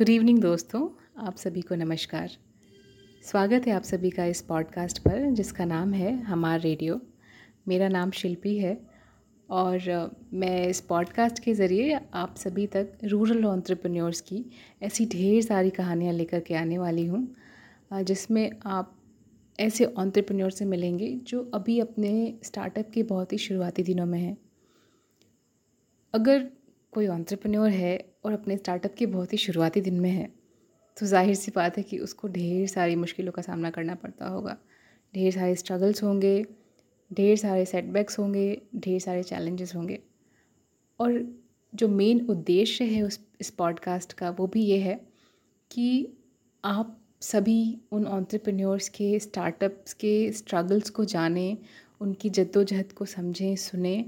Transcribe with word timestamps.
Good 0.00 0.08
evening 0.08 0.38
दोस्तों। 0.38 0.88
आप 1.26 1.36
सभी 1.36 1.60
को 1.60 1.74
नमस्कार। 1.74 2.30
स्वागत 3.24 3.66
है 3.66 3.72
आप 3.72 3.82
सभी 3.82 4.10
का 4.10 4.24
इस 4.24 4.40
पॉडकास्ट 4.42 4.98
पर, 4.98 5.30
जिसका 5.30 5.64
नाम 5.64 5.92
है 5.92 6.22
हमार 6.22 6.60
रेडियो। 6.60 7.00
मेरा 7.68 7.88
नाम 7.88 8.10
शिल्पी 8.10 8.58
है 8.58 8.80
और 9.50 9.80
मैं 10.32 10.66
इस 10.68 10.80
पॉडकास्ट 10.80 11.38
के 11.38 11.54
ज़रिए 11.54 12.00
आप 12.14 12.36
सभी 12.36 12.66
तक 12.66 12.92
रूरल 13.04 13.44
ऑन्ट्रप्रन्योर्स 13.44 14.20
की 14.20 14.44
ऐसी 14.82 15.06
ढेर 15.06 15.42
सारी 15.42 15.70
कहानियाँ 15.70 16.12
लेकर 16.12 16.40
के 16.40 16.54
आने 16.54 16.78
वाली 16.78 17.06
हूँ 17.06 17.36
जिसमें 17.92 18.50
आप 18.66 18.96
ऐसे 19.60 19.84
ऑन्ट्रप्रन्योर 19.84 20.50
से 20.50 20.64
मिलेंगे 20.64 21.14
जो 21.14 21.50
अभी 21.54 21.80
अपने 21.80 22.38
स्टार्टअप 22.42 22.90
के 22.90 23.02
बहुत 23.02 23.32
ही 23.32 23.38
शुरुआती 23.38 23.82
दिनों 23.82 24.06
में 24.06 24.20
हैं। 24.20 24.36
अगर 26.14 26.50
कोई 26.92 27.06
ऑन्ट्रप्रन्योर 27.06 27.70
है 27.70 28.09
और 28.24 28.32
अपने 28.32 28.56
स्टार्टअप 28.56 28.94
के 28.94 29.06
बहुत 29.06 29.32
ही 29.32 29.38
शुरुआती 29.38 29.80
दिन 29.80 30.00
में 30.00 30.10
है। 30.10 30.32
तो 30.96 31.06
ज़ाहिर 31.06 31.34
सी 31.34 31.52
बात 31.56 31.76
है 31.76 31.82
कि 31.82 31.98
उसको 31.98 32.28
ढेर 32.28 32.66
सारी 32.66 32.96
मुश्किलों 32.96 33.32
का 33.32 33.42
सामना 33.42 33.70
करना 33.70 33.94
पड़ता 33.94 34.28
होगा। 34.28 34.56
ढेर 35.14 35.32
सारे 35.32 35.54
स्ट्रगल्स 35.54 36.02
होंगे, 36.02 36.46
ढेर 37.12 37.36
सारे 37.36 37.64
सेटबैक्स 37.64 38.18
होंगे, 38.18 38.62
ढेर 38.76 39.00
सारे 39.00 39.22
चैलेंजेस 39.22 39.74
होंगे। 39.74 39.98
और 41.00 41.40
जो 41.74 41.88
मेन 41.88 42.26
उद्देश्य 42.26 42.84
है 42.84 43.02
उस, 43.02 43.20
इस 43.40 43.50
पॉडकास्ट 43.50 44.12
का 44.12 44.30
वो 44.30 44.46
भी 44.46 44.62
ये 44.62 44.78
है 44.78 45.00
कि 45.70 46.18
आप 46.64 46.96
सभी 47.20 47.80
उन 47.92 48.06
ऑन्टरप्रेन्योर्स 48.06 48.88
के 48.88 49.18
स्टार्टअप्स 49.18 49.92
के 49.92 50.32
स्ट्रगल्स 50.32 50.90
को 50.90 51.04
जानें, 51.04 51.58
उनकी 52.00 52.30
जद्दोजहद 52.30 52.92
को 52.92 53.04
समझें, 53.04 53.56
सुने 53.56 54.04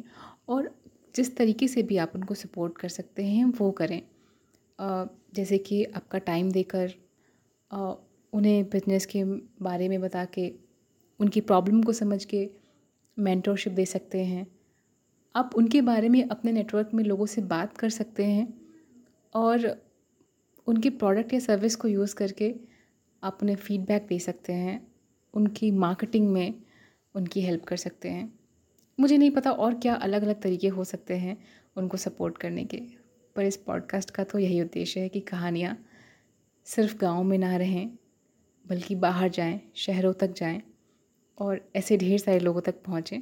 और 0.48 0.81
जिस 1.14 1.36
तरीके 1.36 1.68
से 1.68 1.82
भी 1.82 1.96
आप 1.96 2.12
उनको 2.14 2.34
सपोर्ट 2.34 2.78
कर 2.78 2.88
सकते 2.88 3.24
हैं, 3.24 3.44
वो 3.44 3.70
करें। 3.70 4.02
जैसे 5.34 5.58
कि 5.58 5.84
आपका 5.86 6.18
टाइम 6.20 6.50
देकर 6.50 6.94
उन्हें 8.32 8.64
बिज़नेस 8.64 9.06
के 9.06 9.24
बारे 9.62 9.88
में 9.88 10.00
बता 10.00 10.24
के, 10.24 10.52
उनकी 11.20 11.40
प्रॉब्लम 11.40 11.82
को 11.82 11.92
समझ 11.92 12.24
के 12.24 12.48
मेंटरशिप 13.18 13.72
दे 13.72 13.84
सकते 13.86 14.24
हैं। 14.24 14.46
आप 15.34 15.50
उनके 15.56 15.80
बारे 15.82 16.08
में 16.08 16.22
अपने 16.28 16.52
नेटवर्क 16.52 16.90
में 16.94 17.04
लोगों 17.04 17.26
से 17.26 17.40
बात 17.42 17.76
कर 17.76 17.90
सकते 17.90 18.24
हैं 18.24 18.52
और 19.34 19.66
उनके 20.66 20.90
प्रोडक्ट 20.90 21.32
या 21.34 21.40
सर्विस 21.40 21.76
को 21.76 21.88
यूज़ 21.88 22.14
करके 22.14 22.54
आप 23.22 23.38
उन्हें 23.42 23.56
फीडबैक 23.56 24.06
दे 24.06 24.18
सकते 24.18 24.52
हैं, 24.52 24.86
उनकी 25.34 25.70
मार्केटिंग 25.70 26.28
में 26.28 26.62
उनकी 27.14 27.40
हेल्प 27.40 27.64
कर 27.64 27.76
सकते 27.76 28.08
हैं। 28.08 28.32
मुझे 28.98 29.18
नहीं 29.18 29.30
पता 29.30 29.50
और 29.50 29.74
क्या 29.74 29.94
अलग 29.94 30.22
अलग 30.22 30.40
तरीके 30.42 30.68
हो 30.68 30.84
सकते 30.84 31.16
हैं 31.16 31.36
उनको 31.76 31.96
सपोर्ट 31.96 32.38
करने 32.38 32.64
के। 32.64 32.80
पर 33.36 33.44
इस 33.44 33.56
पॉडकास्ट 33.56 34.10
का 34.10 34.24
तो 34.24 34.38
यही 34.38 34.60
उद्देश्य 34.60 35.00
है 35.00 35.08
कि 35.08 35.20
कहानियाँ 35.20 35.76
सिर्फ़ 36.66 36.96
गाँव 36.96 37.22
में 37.22 37.38
ना 37.38 37.56
रहें, 37.56 37.90
बल्कि 38.66 38.94
बाहर 38.94 39.28
जाएँ, 39.28 39.60
शहरों 39.74 40.12
तक 40.12 40.32
जाएँ 40.32 40.62
और 41.38 41.60
ऐसे 41.76 41.96
ढेर 41.96 42.18
सारे 42.18 42.38
लोगों 42.38 42.60
तक 42.60 42.82
पहुँचें 42.82 43.20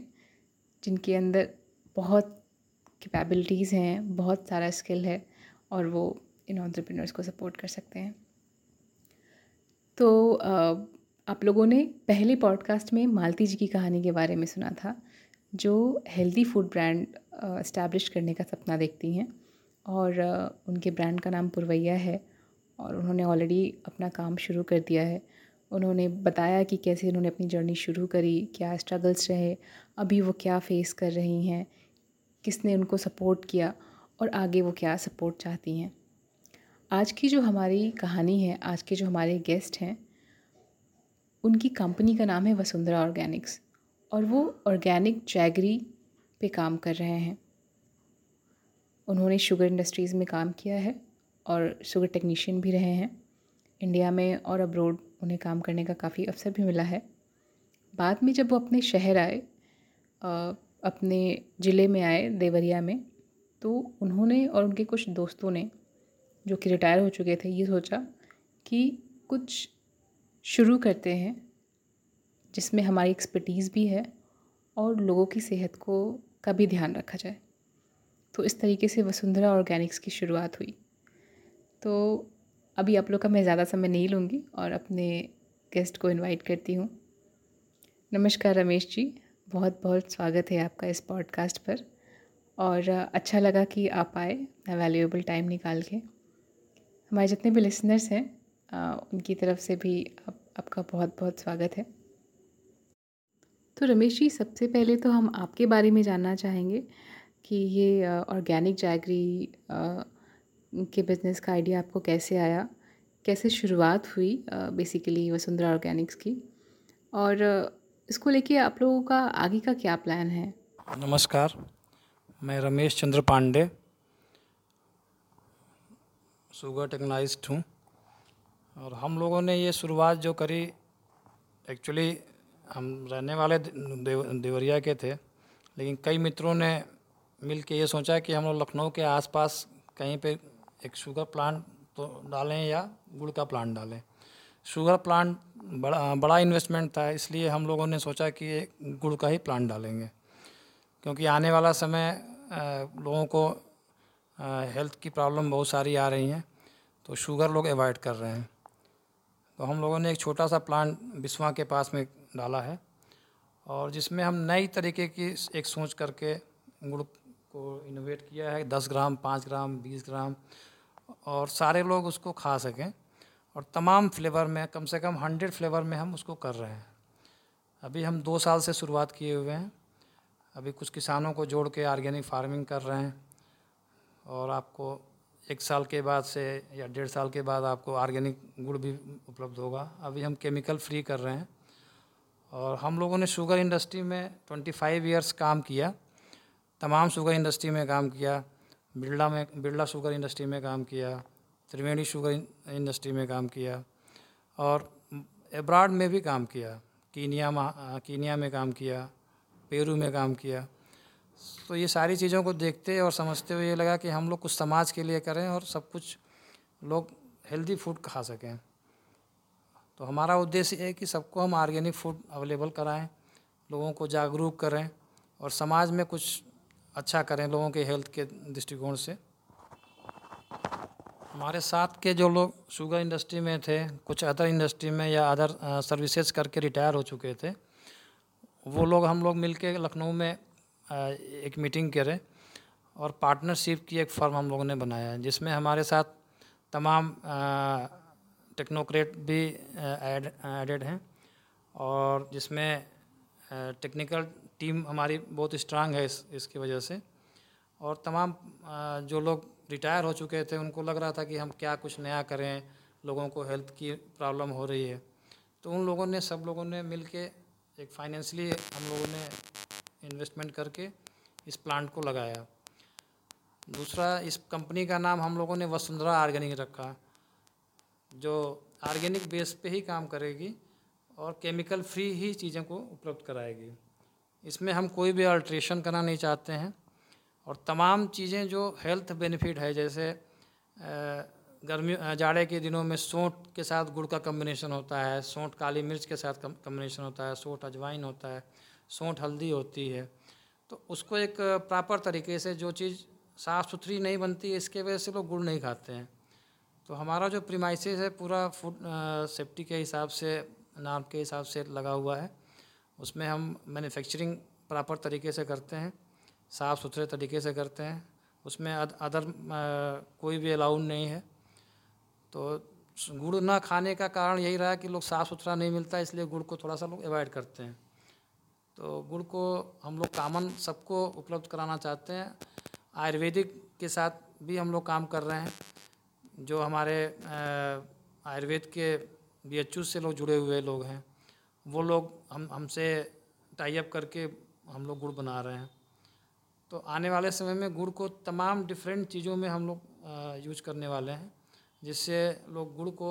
जिनके 0.84 1.14
अंदर 1.14 1.48
बहुत 1.96 2.36
कैपेबिलिटीज़ 3.02 3.74
हैं, 3.74 4.16
बहुत 4.16 4.48
सारा 4.48 4.70
स्किल 4.70 5.04
है 5.06 5.24
और 5.70 5.86
वो 5.86 6.22
इन 6.48 6.58
ऑन्टरप्रीनर्स 6.58 7.12
को 7.12 7.22
सपोर्ट 7.22 7.56
कर 7.56 7.68
सकते 7.68 7.98
हैं। 7.98 8.14
तो 9.98 10.34
आप 11.28 11.44
लोगों 11.44 11.66
ने 11.66 11.82
पहले 12.08 12.36
पॉडकास्ट 12.36 12.92
में 12.92 13.06
मालती 13.06 13.46
जी 13.46 13.56
की 13.56 13.66
कहानी 13.66 14.02
के 14.02 14.12
बारे 14.12 14.36
में 14.36 14.46
सुना 14.46 14.70
था। 14.70 15.00
जो 15.52 16.02
हेल्दी 16.08 16.44
फ़ूड 16.44 16.68
ब्रांड 16.70 17.06
इस्टेब्लिश 17.60 18.08
करने 18.08 18.34
का 18.34 18.44
सपना 18.44 18.76
देखती 18.76 19.12
हैं 19.14 19.26
और 19.86 20.20
उनके 20.68 20.90
ब्रांड 20.90 21.20
का 21.20 21.30
नाम 21.30 21.48
पुरवैया 21.48 21.94
है 21.94 22.20
और 22.78 22.96
उन्होंने 22.96 23.24
ऑलरेडी 23.24 23.62
अपना 23.86 24.08
काम 24.08 24.36
शुरू 24.36 24.62
कर 24.62 24.80
दिया 24.80 25.02
है। 25.02 25.20
उन्होंने 25.70 26.08
बताया 26.08 26.62
कि 26.62 26.76
कैसे 26.76 27.08
उन्होंने 27.08 27.28
अपनी 27.28 27.46
जर्नी 27.46 27.74
शुरू 27.74 28.06
करी, 28.06 28.48
क्या 28.54 28.76
स्ट्रगल्स 28.76 29.30
रहे, 29.30 29.56
अभी 29.98 30.20
वो 30.20 30.32
क्या 30.40 30.58
फेस 30.58 30.92
कर 30.92 31.12
रही 31.12 31.46
हैं, 31.46 31.66
किसने 32.44 32.74
उनको 32.74 32.96
सपोर्ट 32.96 33.44
किया 33.44 33.72
और 34.20 34.28
आगे 34.28 34.60
वो 34.62 34.72
क्या 34.72 34.96
सपोर्ट 34.96 35.42
चाहती 35.42 35.78
हैं। 35.78 35.92
आज 36.90 37.12
की 37.12 37.28
जो 37.28 37.40
हमारी 37.40 37.90
कहानी 37.90 38.42
है, 38.42 38.58
आज 38.62 38.82
के 38.82 38.94
जो 38.94 39.06
हमारे 39.06 39.38
गेस्ट 39.38 39.80
हैं, 39.80 39.96
उनकी 41.44 41.68
कंपनी 41.68 42.16
का 42.16 42.24
नाम 42.24 42.46
है 42.46 42.54
वसुंधरा 42.54 43.02
ऑर्गेनिक्स 43.02 43.60
और 44.12 44.24
वो 44.24 44.42
ऑर्गेनिक 44.66 45.24
जैगरी 45.28 45.78
पे 46.40 46.48
काम 46.48 46.76
कर 46.76 46.94
रहे 46.94 47.18
हैं। 47.18 47.36
उन्होंने 49.08 49.38
शुगर 49.38 49.66
इंडस्ट्रीज़ 49.66 50.14
में 50.16 50.26
काम 50.26 50.52
किया 50.52 50.76
है 50.76 50.94
और 51.46 51.78
शुगर 51.84 52.06
टेक्नीशियन 52.06 52.60
भी 52.60 52.70
रहे 52.70 52.92
हैं। 52.94 53.10
इंडिया 53.80 54.10
में 54.10 54.34
और 54.36 54.60
अब्रोड 54.60 54.98
उन्हें 55.22 55.38
काम 55.38 55.60
करने 55.60 55.84
का 55.84 55.94
काफ़ी 55.94 56.24
अवसर 56.24 56.50
भी 56.50 56.62
मिला 56.62 56.82
है। 56.82 57.02
बाद 57.94 58.18
में 58.22 58.32
जब 58.32 58.50
वो 58.50 58.58
अपने 58.58 58.80
शहर 58.82 59.16
आए 59.16 59.42
अपने 60.82 61.42
ज़िले 61.60 61.86
में 61.88 62.00
आए, 62.02 62.28
देवरिया 62.30 62.80
में 62.80 63.04
तो 63.62 63.72
उन्होंने 64.02 64.46
और 64.46 64.64
उनके 64.64 64.84
कुछ 64.84 65.08
दोस्तों 65.08 65.50
ने, 65.50 65.70
जो 66.46 66.56
कि 66.56 66.70
रिटायर 66.70 67.00
हो 67.00 67.08
चुके 67.08 67.36
थे, 67.36 67.48
ये 67.48 67.66
सोचा 67.66 67.96
कि 68.66 69.02
कुछ 69.28 69.68
शुरू 70.46 70.78
करते 70.78 71.14
हैं 71.14 71.34
जिसमें 72.54 72.82
हमारी 72.82 73.10
एक्सपर्टीज़ 73.10 73.70
भी 73.72 73.86
है 73.86 74.04
और 74.76 75.00
लोगों 75.00 75.26
की 75.26 75.40
सेहत 75.40 75.76
को 75.76 75.96
का 76.44 76.52
भी 76.52 76.66
ध्यान 76.66 76.94
रखा 76.94 77.18
जाए। 77.18 77.36
तो 78.34 78.44
इस 78.44 78.60
तरीके 78.60 78.88
से 78.88 79.02
वसुंधरा 79.02 79.52
ऑर्गेनिक्स 79.52 79.98
की 79.98 80.10
शुरुआत 80.10 80.58
हुई। 80.60 80.74
तो 81.82 81.92
अभी 82.78 82.96
आप 82.96 83.10
लोग 83.10 83.20
का 83.20 83.28
मैं 83.28 83.42
ज़्यादा 83.42 83.64
समय 83.64 83.88
नहीं 83.88 84.08
लूँगी 84.08 84.42
और 84.54 84.72
अपने 84.72 85.08
गेस्ट 85.72 85.98
को 85.98 86.10
इनवाइट 86.10 86.42
करती 86.42 86.74
हूँ। 86.74 86.88
नमस्कार 88.12 88.54
रमेश 88.54 88.88
जी 88.90 89.12
बहुत 89.48 89.80
बहुत 89.82 90.12
स्वागत 90.12 90.50
है 90.50 90.58
आपका 90.58 90.86
इस 90.86 91.00
पॉडकास्ट 91.00 91.58
पर 91.58 91.84
और 92.58 92.88
अच्छा 92.88 93.38
लगा 93.38 93.64
कि 93.66 93.86
आप 93.88 94.12
आए 94.16 94.34
वैल्यूएबल 94.68 95.22
टाइम 95.22 95.48
निकाल 95.48 95.82
के। 95.82 95.96
हमारे 95.96 97.28
जितने 97.28 97.50
भी 97.50 97.60
लिसनर्स 97.60 98.10
हैं 98.12 98.24
उनकी 99.12 99.34
तरफ़ 99.34 99.58
से 99.58 99.76
भी 99.76 100.04
आप, 100.28 100.38
आपका 100.58 100.82
बहुत 100.82 101.16
बहुत 101.20 101.40
स्वागत 101.40 101.76
है। 101.76 101.99
तो 103.80 103.86
रमेश 103.86 104.18
जी, 104.18 104.28
सबसे 104.30 104.66
पहले 104.66 104.94
तो 104.96 105.10
हम 105.10 105.30
आपके 105.34 105.66
बारे 105.66 105.90
में 105.90 106.02
जानना 106.02 106.34
चाहेंगे 106.34 106.82
कि 107.44 107.56
ये 107.56 108.08
ऑर्गेनिक 108.08 108.74
जैगरी 108.76 109.48
के 110.94 111.02
बिज़नेस 111.02 111.40
का 111.40 111.52
आइडिया 111.52 111.78
आपको 111.78 112.00
कैसे 112.00 112.36
आया? 112.38 112.68
कैसे 113.24 113.50
शुरुआत 113.50 114.08
हुई 114.16 114.44
बेसिकली 114.52 115.30
वसुंधरा 115.30 115.70
ऑर्गेनिक्स 115.70 116.14
की? 116.14 116.36
और 117.12 117.42
इसको 118.08 118.30
लेके 118.30 118.56
आप 118.58 118.82
लोगों 118.82 119.02
का 119.02 119.18
आगे 119.18 119.60
का 119.60 119.72
क्या 119.74 119.96
प्लान 119.96 120.30
है? 120.30 120.54
नमस्कार, 120.98 121.54
मैं 122.42 122.60
रमेश 122.60 123.00
चंद्र 123.00 123.20
पांडे 123.22 123.68
सुगर 126.54 126.88
टेक्नोलाइज्ड 126.88 127.50
हूँ। 127.50 127.62
और 128.76 128.94
हम 128.94 129.18
लोगों 129.18 129.42
ने 129.42 129.56
ये 129.56 129.72
शुरुआत 129.72 130.18
जो 130.18 130.32
करी 130.34 130.62
एक्चुअली 131.68 132.10
हम 132.74 133.06
रहने 133.10 133.34
वाले 133.34 133.58
देव, 133.58 134.22
देवरिया 134.34 134.78
के 134.80 134.94
थे, 134.94 135.12
लेकिन 135.76 135.98
कई 136.04 136.18
मित्रों 136.18 136.54
ने 136.54 136.82
मिल 137.42 137.62
के 137.62 137.74
ये 137.74 137.86
सोचा 137.86 138.18
कि 138.18 138.32
हम 138.32 138.44
लोग 138.44 138.60
लखनऊ 138.60 138.90
के 138.90 139.02
आसपास 139.02 139.66
कहीं 139.98 140.16
पे 140.18 140.38
एक 140.86 140.96
शुगर 140.96 141.24
प्लांट 141.26 141.62
तो 141.96 142.22
डालें 142.26 142.66
या 142.66 142.88
गुड़ 143.12 143.30
का 143.30 143.44
प्लांट 143.44 143.74
डालें। 143.76 144.02
शुगर 144.66 144.96
प्लांट 144.98 145.36
बड़ा 145.56 146.14
बड़ा 146.14 146.38
इन्वेस्टमेंट 146.38 146.90
था, 146.90 147.08
इसलिए 147.10 147.48
हम 147.48 147.66
लोगों 147.66 147.86
ने 147.86 147.98
सोचा 147.98 148.28
कि 148.30 148.66
गुड़ 148.82 149.14
का 149.14 149.28
ही 149.28 149.38
प्लांट 149.38 149.68
डालेंगे। 149.68 150.10
क्योंकि 151.04 151.26
आने 151.26 151.50
वाला 151.50 151.72
समय 151.72 152.10
लोगों 152.52 153.24
को 153.26 153.48
हेल्थ 154.74 154.98
की 155.02 155.10
प्रॉब्लम 155.10 155.50
बहुत 155.50 155.68
सारी 155.68 155.94
आ 155.96 156.08
रही 156.08 156.28
हैं 156.28 156.44
तो 157.06 157.14
शुगर 157.16 157.50
लोग 157.50 157.66
अवॉइड 157.66 157.98
कर 157.98 158.14
रहे 158.14 158.30
हैं। 158.30 158.48
तो 159.58 159.64
हम 159.64 159.80
लोगों 159.80 159.98
ने 159.98 160.10
एक 160.10 160.18
छोटा 160.18 160.46
सा 160.46 160.58
प्लांट 160.60 160.98
बिस्वा 161.16 161.50
के 161.52 161.64
पास 161.64 161.90
में 161.94 162.06
डाला 162.36 162.60
है। 162.60 162.78
और 163.66 163.90
जिसमें 163.90 164.24
हम 164.24 164.34
नई 164.34 164.66
तरीके 164.66 165.08
की 165.08 165.36
एक 165.54 165.66
सोच 165.66 165.92
करके 165.92 166.34
गुड़ 166.90 167.02
को 167.26 167.84
इनोवेट 167.86 168.30
किया 168.30 168.50
है, 168.50 168.68
दस 168.68 168.88
ग्राम, 168.88 169.16
पाँच 169.16 169.44
ग्राम, 169.44 169.78
बीस 169.78 170.04
ग्राम, 170.06 170.36
और 171.26 171.48
सारे 171.48 171.82
लोग 171.82 172.06
उसको 172.06 172.32
खा 172.32 172.58
सकें। 172.58 172.92
और 173.56 173.64
तमाम 173.74 174.08
फ्लेवर 174.08 174.46
में, 174.46 174.68
कम 174.68 174.84
से 174.84 175.00
कम 175.00 175.16
हंड्रेड 175.16 175.50
फ्लेवर 175.50 175.82
में 175.82 175.96
हम 175.96 176.14
उसको 176.14 176.34
कर 176.34 176.54
रहे 176.54 176.70
हैं। 176.70 176.86
अभी 177.82 178.02
हम 178.02 178.22
दो 178.22 178.38
साल 178.38 178.60
से 178.60 178.72
शुरुआत 178.72 179.12
किए 179.12 179.34
हुए 179.34 179.52
हैं। 179.52 179.72
अभी 180.56 180.72
कुछ 180.72 180.90
किसानों 180.90 181.32
को 181.32 181.46
जोड़ 181.46 181.68
के 181.68 181.84
ऑर्गेनिक 181.84 182.24
फ़ार्मिंग 182.24 182.66
कर 182.66 182.82
रहे 182.82 183.02
हैं। 183.02 183.26
और 184.26 184.50
आपको 184.50 185.00
एक 185.50 185.60
साल 185.60 185.84
के 185.84 186.02
बाद 186.02 186.24
से 186.24 186.68
या 186.74 186.86
डेढ़ 186.86 187.08
साल 187.08 187.30
के 187.30 187.42
बाद 187.42 187.64
आपको 187.64 187.94
ऑर्गेनिक 187.94 188.52
गुड़ 188.60 188.78
भी 188.78 188.92
उपलब्ध 189.28 189.58
होगा। 189.58 189.92
अभी 190.02 190.22
हम 190.22 190.34
केमिकल 190.34 190.78
फ्री 190.78 191.02
कर 191.02 191.20
रहे 191.20 191.34
हैं। 191.34 191.48
और 192.52 192.76
हम 192.76 192.98
लोगों 192.98 193.18
ने 193.18 193.26
शुगर 193.26 193.58
इंडस्ट्री 193.58 194.02
में 194.02 194.30
ट्वेंटी 194.48 194.70
फाइव 194.70 195.06
ईयर्स 195.06 195.32
काम 195.32 195.60
किया, 195.60 195.92
तमाम 196.80 197.08
शुगर 197.08 197.32
इंडस्ट्री 197.32 197.70
में 197.70 197.86
काम 197.86 198.08
किया, 198.10 198.42
बिरला 198.96 199.28
में, 199.28 199.46
बिरला 199.56 199.84
शुगर 199.84 200.12
इंडस्ट्री 200.12 200.46
में 200.46 200.60
काम 200.62 200.84
किया, 200.84 201.16
त्रिवेणी 201.70 202.04
शुगर 202.04 202.30
इंडस्ट्री 202.68 203.12
में 203.12 203.26
काम 203.28 203.48
किया 203.48 203.82
और 204.58 204.90
एब्राड 205.52 205.90
में 205.90 206.08
भी 206.10 206.20
काम 206.20 206.44
किया, 206.44 206.80
कीनिया 207.14 207.50
कीनिया 208.06 208.36
में 208.36 208.50
काम 208.50 208.72
किया, 208.72 209.08
पेरू 209.70 209.96
में 209.96 210.12
काम 210.12 210.34
किया। 210.34 210.66
तो 211.68 211.76
ये 211.76 211.88
सारी 211.88 212.16
चीज़ों 212.16 212.42
को 212.42 212.52
देखते 212.52 213.00
और 213.00 213.12
समझते 213.12 213.54
हुए 213.54 213.68
ये 213.68 213.74
लगा 213.74 213.96
कि 213.96 214.08
हम 214.08 214.30
लोग 214.30 214.40
कुछ 214.40 214.52
समाज 214.52 214.92
के 214.92 215.02
लिए 215.02 215.20
करें 215.20 215.48
और 215.48 215.62
सब 215.62 215.90
कुछ 215.90 216.18
लोग 216.84 217.08
हेल्दी 217.50 217.76
फ़ूड 217.76 217.98
खा 218.04 218.22
सकें। 218.22 218.58
तो 220.00 220.04
हमारा 220.04 220.36
उद्देश्य 220.38 220.76
है 220.76 220.92
कि 220.92 221.06
सबको 221.06 221.40
हम 221.40 221.54
ऑर्गेनिक 221.54 221.94
फ़ूड 221.94 222.18
अवेलेबल 222.32 222.70
कराएँ, 222.70 223.08
लोगों 223.70 223.90
को 223.92 224.06
जागरूक 224.08 224.58
करें 224.60 224.88
और 225.40 225.50
समाज 225.50 225.90
में 225.90 226.04
कुछ 226.06 226.42
अच्छा 226.94 227.22
करें 227.22 227.46
लोगों 227.46 227.68
के 227.70 227.84
हेल्थ 227.84 228.08
के 228.08 228.24
दृष्टिकोण 228.24 228.94
से। 228.94 229.16
हमारे 231.32 231.60
साथ 231.60 232.00
के 232.02 232.14
जो 232.14 232.28
लोग 232.28 232.54
शुगर 232.72 233.00
इंडस्ट्री 233.00 233.40
में 233.40 233.60
थे, 233.60 233.78
कुछ 233.88 234.24
अदर 234.24 234.46
इंडस्ट्री 234.46 234.90
में 234.90 235.06
या 235.08 235.30
अदर 235.32 235.56
सर्विसेज़ 235.82 236.32
करके 236.32 236.60
रिटायर 236.60 236.94
हो 236.94 237.02
चुके 237.02 237.34
थे, 237.34 237.50
वो 238.66 238.84
लोग, 238.84 239.06
हम 239.06 239.22
लोग 239.24 239.36
मिल 239.36 239.54
के 239.54 239.76
लखनऊ 239.78 240.12
में 240.12 240.30
एक 240.32 241.58
मीटिंग 241.58 241.92
करें 241.92 242.18
और 242.96 243.18
पार्टनरशिप 243.22 243.86
की 243.88 243.98
एक 243.98 244.10
फर्म 244.10 244.36
हम 244.36 244.48
लोगों 244.50 244.64
ने 244.64 244.74
बनाया, 244.76 245.16
जिसमें 245.18 245.52
हमारे 245.52 245.84
साथ 245.84 246.04
तमाम 246.72 247.16
टेक्नोक्रेट 248.60 249.16
भी 249.28 249.42
एड 250.06 250.26
एडेड 250.46 250.82
हैं 250.84 251.00
और 251.74 252.28
जिसमें 252.32 252.86
टेक्निकल 253.82 254.26
टीम 254.58 254.86
हमारी 254.88 255.18
बहुत 255.18 255.54
स्ट्रांग 255.56 255.94
है 255.94 256.04
इस, 256.04 256.24
इसकी 256.32 256.58
वजह 256.58 256.80
से 256.80 257.00
और 257.80 258.02
तमाम 258.04 258.34
जो 259.08 259.20
लोग 259.20 259.44
रिटायर 259.70 260.04
हो 260.04 260.12
चुके 260.12 260.42
थे 260.44 260.56
उनको 260.56 260.82
लग 260.82 260.96
रहा 260.96 261.12
था 261.12 261.24
कि 261.24 261.36
हम 261.36 261.50
क्या 261.58 261.74
कुछ 261.76 261.98
नया 262.00 262.22
करें, 262.22 262.62
लोगों 263.04 263.28
को 263.28 263.42
हेल्थ 263.44 263.68
की 263.78 263.92
प्रॉब्लम 264.18 264.50
हो 264.50 264.64
रही 264.66 264.88
है। 264.88 265.00
तो 265.64 265.72
उन 265.72 265.86
लोगों 265.86 266.06
ने, 266.06 266.20
सब 266.20 266.42
लोगों 266.46 266.64
ने 266.64 266.82
मिल 266.82 267.04
के 267.06 267.24
एक 267.78 267.92
फाइनेंशली 267.92 268.48
हम 268.50 268.88
लोगों 268.88 269.06
ने 269.06 269.24
इन्वेस्टमेंट 270.04 270.50
करके 270.50 270.88
इस 271.46 271.56
प्लांट 271.56 271.90
को 271.92 272.00
लगाया। 272.00 272.46
दूसरा, 273.70 274.18
इस 274.20 274.36
कंपनी 274.50 274.86
का 274.86 274.98
नाम 274.98 275.20
हम 275.20 275.38
लोगों 275.38 275.56
ने 275.56 275.66
वसुंधरा 275.66 276.20
ऑर्गेनिक 276.22 276.58
रखा। 276.60 276.94
जो 278.12 278.34
ऑर्गेनिक 278.88 279.28
बेस 279.28 279.52
पे 279.52 279.68
ही 279.68 279.80
काम 279.82 280.06
करेगी 280.06 280.54
और 281.18 281.38
केमिकल 281.42 281.82
फ्री 281.82 282.10
ही 282.12 282.32
चीज़ों 282.34 282.62
को 282.64 282.76
उपलब्ध 282.92 283.24
कराएगी। 283.26 283.72
इसमें 284.44 284.72
हम 284.72 284.88
कोई 284.88 285.12
भी 285.12 285.24
अल्ट्रेशन 285.24 285.80
करना 285.80 286.02
नहीं 286.02 286.16
चाहते 286.16 286.52
हैं 286.52 286.72
और 287.46 287.64
तमाम 287.66 288.06
चीज़ें 288.08 288.48
जो 288.48 288.68
हेल्थ 288.80 289.12
बेनिफिट 289.14 289.58
है, 289.58 289.72
जैसे 289.74 290.12
गर्मी 291.62 291.96
जाड़े 292.16 292.44
के 292.46 292.60
दिनों 292.60 292.82
में 292.84 292.96
सौंठ 292.96 293.32
के 293.56 293.64
साथ 293.64 293.92
गुड़ 293.94 294.06
का 294.06 294.18
कम्बिनेशन 294.20 294.72
होता 294.72 295.02
है, 295.02 295.20
सौंठ 295.22 295.54
काली 295.54 295.82
मिर्च 295.82 296.04
के 296.04 296.16
साथ 296.16 296.34
कम्बिनेशन 296.42 297.02
होता 297.02 297.28
है, 297.28 297.34
सौंठ 297.34 297.64
अजवाइन 297.64 298.04
होता 298.04 298.28
है, 298.28 298.42
सौंठ 298.90 299.20
हल्दी 299.20 299.50
होती 299.50 299.88
है। 299.88 300.08
तो 300.70 300.80
उसको 300.90 301.18
एक 301.18 301.36
प्रॉपर 301.40 301.98
तरीके 302.00 302.38
से 302.38 302.54
जो 302.54 302.70
चीज़ 302.72 302.98
साफ़ 303.38 303.70
सुथरी 303.70 303.98
नहीं 303.98 304.18
बनती, 304.18 304.54
इसके 304.54 304.82
वजह 304.82 304.98
से 304.98 305.12
लोग 305.12 305.28
गुड़ 305.28 305.42
नहीं 305.42 305.60
खाते 305.60 305.92
हैं। 305.92 306.08
तो 306.90 306.94
हमारा 306.94 307.26
जो 307.28 307.40
प्रीमाइसिस 307.40 307.98
है, 307.98 308.08
पूरा 308.10 308.48
फ़ूड 308.50 308.78
सेफ्टी 309.30 309.64
के 309.64 309.76
हिसाब 309.76 310.08
से, 310.10 310.30
नाम 310.78 311.02
के 311.10 311.18
हिसाब 311.18 311.44
से 311.44 311.62
लगा 311.70 311.90
हुआ 311.90 312.16
है। 312.16 312.30
उसमें 312.98 313.26
हम 313.26 313.44
मैन्युफैक्चरिंग 313.68 314.34
प्रॉपर 314.68 314.96
तरीके 314.98 315.32
से 315.32 315.44
करते 315.44 315.76
हैं 315.76 315.92
साफ़ 316.50 316.80
सुथरे 316.80 317.06
तरीके 317.06 317.40
से 317.40 317.52
करते 317.54 317.82
हैं। 317.82 318.02
उसमें 318.44 318.72
अदर 318.74 319.30
कोई 320.20 320.38
भी 320.38 320.50
अलाउड 320.50 320.80
नहीं 320.80 321.06
है। 321.06 321.22
तो 322.32 322.58
गुड़ 323.12 323.36
ना 323.36 323.58
खाने 323.60 323.94
का 323.94 324.08
कारण 324.10 324.38
यही 324.38 324.56
रहा 324.56 324.74
कि 324.74 324.88
लोग 324.88 325.02
साफ़ 325.02 325.28
सुथरा 325.28 325.54
नहीं 325.54 325.70
मिलता, 325.70 325.98
इसलिए 326.00 326.24
गुड़ 326.26 326.42
को 326.42 326.56
थोड़ा 326.56 326.76
सा 326.76 326.86
लोग 326.86 327.04
अवॉइड 327.04 327.28
करते 327.28 327.62
हैं। 327.62 327.78
तो 328.76 329.02
गुड़ 329.10 329.22
को 329.22 329.46
हम 329.84 329.98
लोग 329.98 330.14
कामन 330.14 330.50
सबको 330.58 331.06
उपलब्ध 331.06 331.46
कराना 331.46 331.76
चाहते 331.78 332.12
हैं। 332.12 332.38
आयुर्वेदिक 332.96 333.60
के 333.80 333.88
साथ 333.88 334.42
भी 334.42 334.56
हम 334.56 334.72
लोग 334.72 334.86
काम 334.86 335.06
कर 335.06 335.22
रहे 335.22 335.40
हैं। 335.40 335.52
जो 336.40 336.60
हमारे 336.62 336.96
आयुर्वेद 338.24 338.66
के 338.74 338.96
बीएचयू 339.44 339.82
से 339.84 340.00
लोग 340.00 340.14
जुड़े 340.14 340.36
हुए 340.36 340.60
लोग 340.60 340.84
हैं, 340.84 341.04
वो 341.66 341.82
लोग 341.82 342.12
हम, 342.32 342.48
हमसे 342.52 342.86
टाइप 343.58 343.90
करके 343.92 344.28
हम 344.68 344.86
लोग 344.86 344.98
गुड़ 344.98 345.12
बना 345.12 345.40
रहे 345.40 345.56
हैं। 345.56 345.70
तो 346.70 346.78
आने 346.88 347.10
वाले 347.10 347.30
समय 347.30 347.54
में 347.54 347.74
गुड़ 347.74 347.90
को 347.90 348.08
तमाम 348.26 348.64
डिफरेंट 348.66 349.06
चीज़ों 349.08 349.36
में 349.36 349.48
हम 349.48 349.66
लोग 349.66 350.44
यूज़ 350.46 350.62
करने 350.62 350.86
वाले 350.86 351.12
हैं, 351.12 351.32
जिससे 351.82 352.18
लोग 352.48 352.74
गुड़ 352.76 352.88
को 352.90 353.10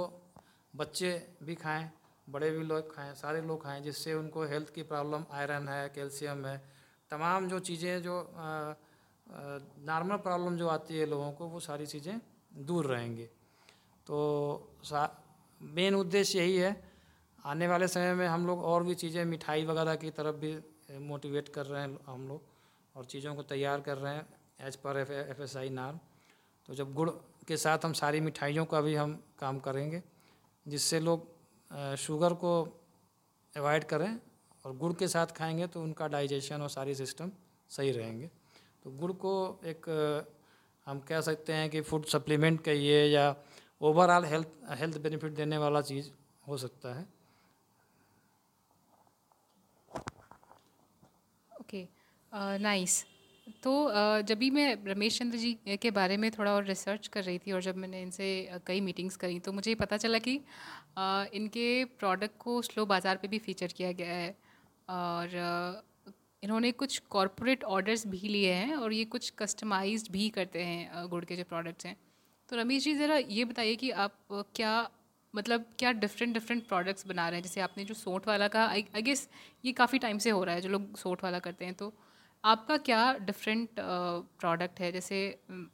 बच्चे 0.73 1.11
भी 1.43 1.55
खाएँ, 1.55 1.89
बड़े 2.27 2.49
भी 2.51 2.63
लोग 2.63 2.95
खाएँ, 2.95 3.13
सारे 3.15 3.41
लोग 3.41 3.63
खाएँ, 3.63 3.81
जिससे 3.83 4.13
उनको 4.13 4.45
हेल्थ 4.45 4.73
की 4.73 4.83
प्रॉब्लम 4.85 5.25
आयरन 5.31 5.67
है 5.67 5.87
कैल्शियम 5.89 6.45
है, 6.45 6.57
तमाम 7.11 7.47
जो 7.49 7.59
चीज़ें 7.61 8.01
जो 8.01 8.15
नॉर्मल 9.85 10.17
प्रॉब्लम 10.17 10.57
जो 10.57 10.67
आती 10.69 10.97
है 10.97 11.05
लोगों 11.05 11.31
को, 11.31 11.47
वो 11.47 11.59
सारी 11.59 11.85
चीज़ें 11.85 12.19
दूर 12.51 12.85
रहेंगे। 12.85 13.25
तो 14.07 14.17
मेन 15.61 15.95
उद्देश्य 15.95 16.39
यही 16.39 16.55
है, 16.57 16.75
आने 17.39 17.67
वाले 17.67 17.87
समय 17.87 18.13
में 18.13 18.27
हम 18.27 18.45
लोग 18.47 18.63
और 18.63 18.83
भी 18.83 18.95
चीज़ें 18.95 19.23
मिठाई 19.25 19.65
वगैरह 19.65 19.95
की 19.95 20.09
तरफ़ 20.11 20.35
भी 20.35 20.57
मोटिवेट 20.99 21.49
कर 21.49 21.65
रहे 21.65 21.81
हैं 21.81 21.97
हम 22.05 22.27
लोग 22.27 22.41
और 22.95 23.05
चीज़ों 23.05 23.35
को 23.35 23.43
तैयार 23.43 23.81
कर 23.81 23.97
रहे 23.97 24.13
हैं 24.15 24.27
as 24.59 24.75
per 24.75 24.97
F 24.97 25.11
F 25.11 25.41
S 25.41 25.55
I 25.57 25.69
नार 25.69 25.99
तो 26.69 26.73
जब 26.73 26.93
गुड़ 26.93 27.09
के 27.47 27.57
साथ 27.57 27.85
हम 27.85 27.93
सारी 27.93 28.19
मिठाइयों 28.21 28.65
का 28.65 28.81
भी 28.81 28.95
हम 28.95 29.19
काम 29.39 29.59
करेंगे, 29.59 30.01
जिससे 30.65 30.99
लोग 30.99 31.27
शुगर 31.97 32.33
को 32.33 32.51
अवॉइड 33.53 33.83
करें 33.83 34.19
और 34.65 34.75
गुड़ 34.77 34.93
के 34.93 35.07
साथ 35.07 35.27
खाएँगे 35.27 35.67
तो 35.67 35.81
उनका 35.83 36.07
डाइजेशन 36.07 36.61
और 36.61 36.69
सारी 36.69 36.95
सिस्टम 36.95 37.31
सही 37.71 37.91
रहेंगे। 37.91 38.29
तो 38.85 38.91
गुड़ 38.91 39.11
को 39.13 39.33
एक 39.65 39.85
हम 40.89 40.99
कह 41.07 41.21
सकते 41.21 41.53
हैं 41.53 41.69
कि 41.69 41.81
फ़ूड 41.83 42.05
सप्लीमेंट 42.07 42.61
कहिए 42.63 43.03
या 43.05 43.25
ओवरऑल 43.81 44.25
हेल्थ 44.25 44.53
हेल्थ 44.79 44.97
बेनिफिट 45.01 45.33
देने 45.33 45.57
वाला 45.59 45.81
चीज़ 45.83 46.09
हो 46.43 46.57
सकता 46.57 46.93
है। 46.93 47.05
ओके 51.51 51.87
नाइस 52.59 53.03
तो 53.63 53.71
जब 54.23 54.37
भी 54.37 54.49
मैं 54.51 54.67
रमेश 54.85 55.17
चंद्र 55.19 55.37
जी 55.37 55.77
के 55.81 55.91
बारे 55.91 56.17
में 56.17 56.29
थोड़ा 56.31 56.53
और 56.53 56.63
रिसर्च 56.65 57.07
कर 57.07 57.23
रही 57.23 57.37
थी 57.39 57.51
और 57.51 57.61
जब 57.61 57.77
मैंने 57.77 58.01
इनसे 58.01 58.27
कई 58.67 58.81
मीटिंग्स 58.81 59.15
करी 59.17 59.39
तो 59.39 59.51
मुझे 59.51 59.75
पता 59.75 59.97
चला 59.97 60.19
कि 60.19 60.33
इनके 61.37 61.67
प्रोडक्ट 61.99 62.37
को 62.39 62.61
स्लो 62.61 62.85
बाज़ार 62.85 63.17
पे 63.17 63.27
भी 63.27 63.39
फीचर 63.39 63.73
किया 63.77 63.91
गया 63.91 64.13
है। 64.13 64.35
और 64.89 65.37
इन्होंने 66.43 66.71
कुछ 66.73 66.97
कॉरपोरेट 67.09 67.63
ऑर्डर्स 67.63 68.05
भी 68.07 68.17
लिए 68.19 68.53
हैं 68.53 68.75
और 68.75 68.93
ये 68.93 69.05
कुछ 69.05 69.29
कस्टमाइज 69.39 70.07
भी 70.11 70.29
करते 70.29 70.63
हैं 70.63 71.07
गुड़ 71.09 71.23
के 71.25 71.35
जो 71.35 71.43
प्रोडक्ट्स 71.43 71.85
हैं। 71.85 71.95
तो 72.49 72.55
रमेश 72.55 72.83
जी, 72.83 72.93
ज़रा 72.95 73.17
ये 73.17 73.45
बताइए 73.45 73.75
कि 73.75 73.89
आप 74.03 74.17
क्या 74.55 74.89
मतलब 75.33 75.65
क्या 75.79 75.91
डिफरेंट 75.93 76.33
डिफरेंट 76.33 76.67
प्रोडक्ट्स 76.67 77.07
बना 77.07 77.27
रहे 77.29 77.39
हैं? 77.39 77.43
जैसे 77.43 77.61
आपने 77.61 77.83
जो 77.85 77.93
सोट 77.93 78.27
वाला 78.27 78.47
कहा 78.47 78.65
आई 78.67 79.01
गेस 79.01 79.27
ये 79.65 79.71
काफ़ी 79.73 79.99
टाइम 79.99 80.17
से 80.17 80.29
हो 80.29 80.43
रहा 80.43 80.55
है 80.55 80.61
जो 80.61 80.69
लोग 80.69 80.95
सोट 80.97 81.23
वाला 81.23 81.39
करते 81.39 81.65
हैं। 81.65 81.73
तो 81.73 81.93
आपका 82.43 82.77
क्या 82.79 83.01
डिफरेंट 83.19 83.69
प्रोडक्ट 83.79 84.79
है? 84.79 84.91
जैसे 84.91 85.21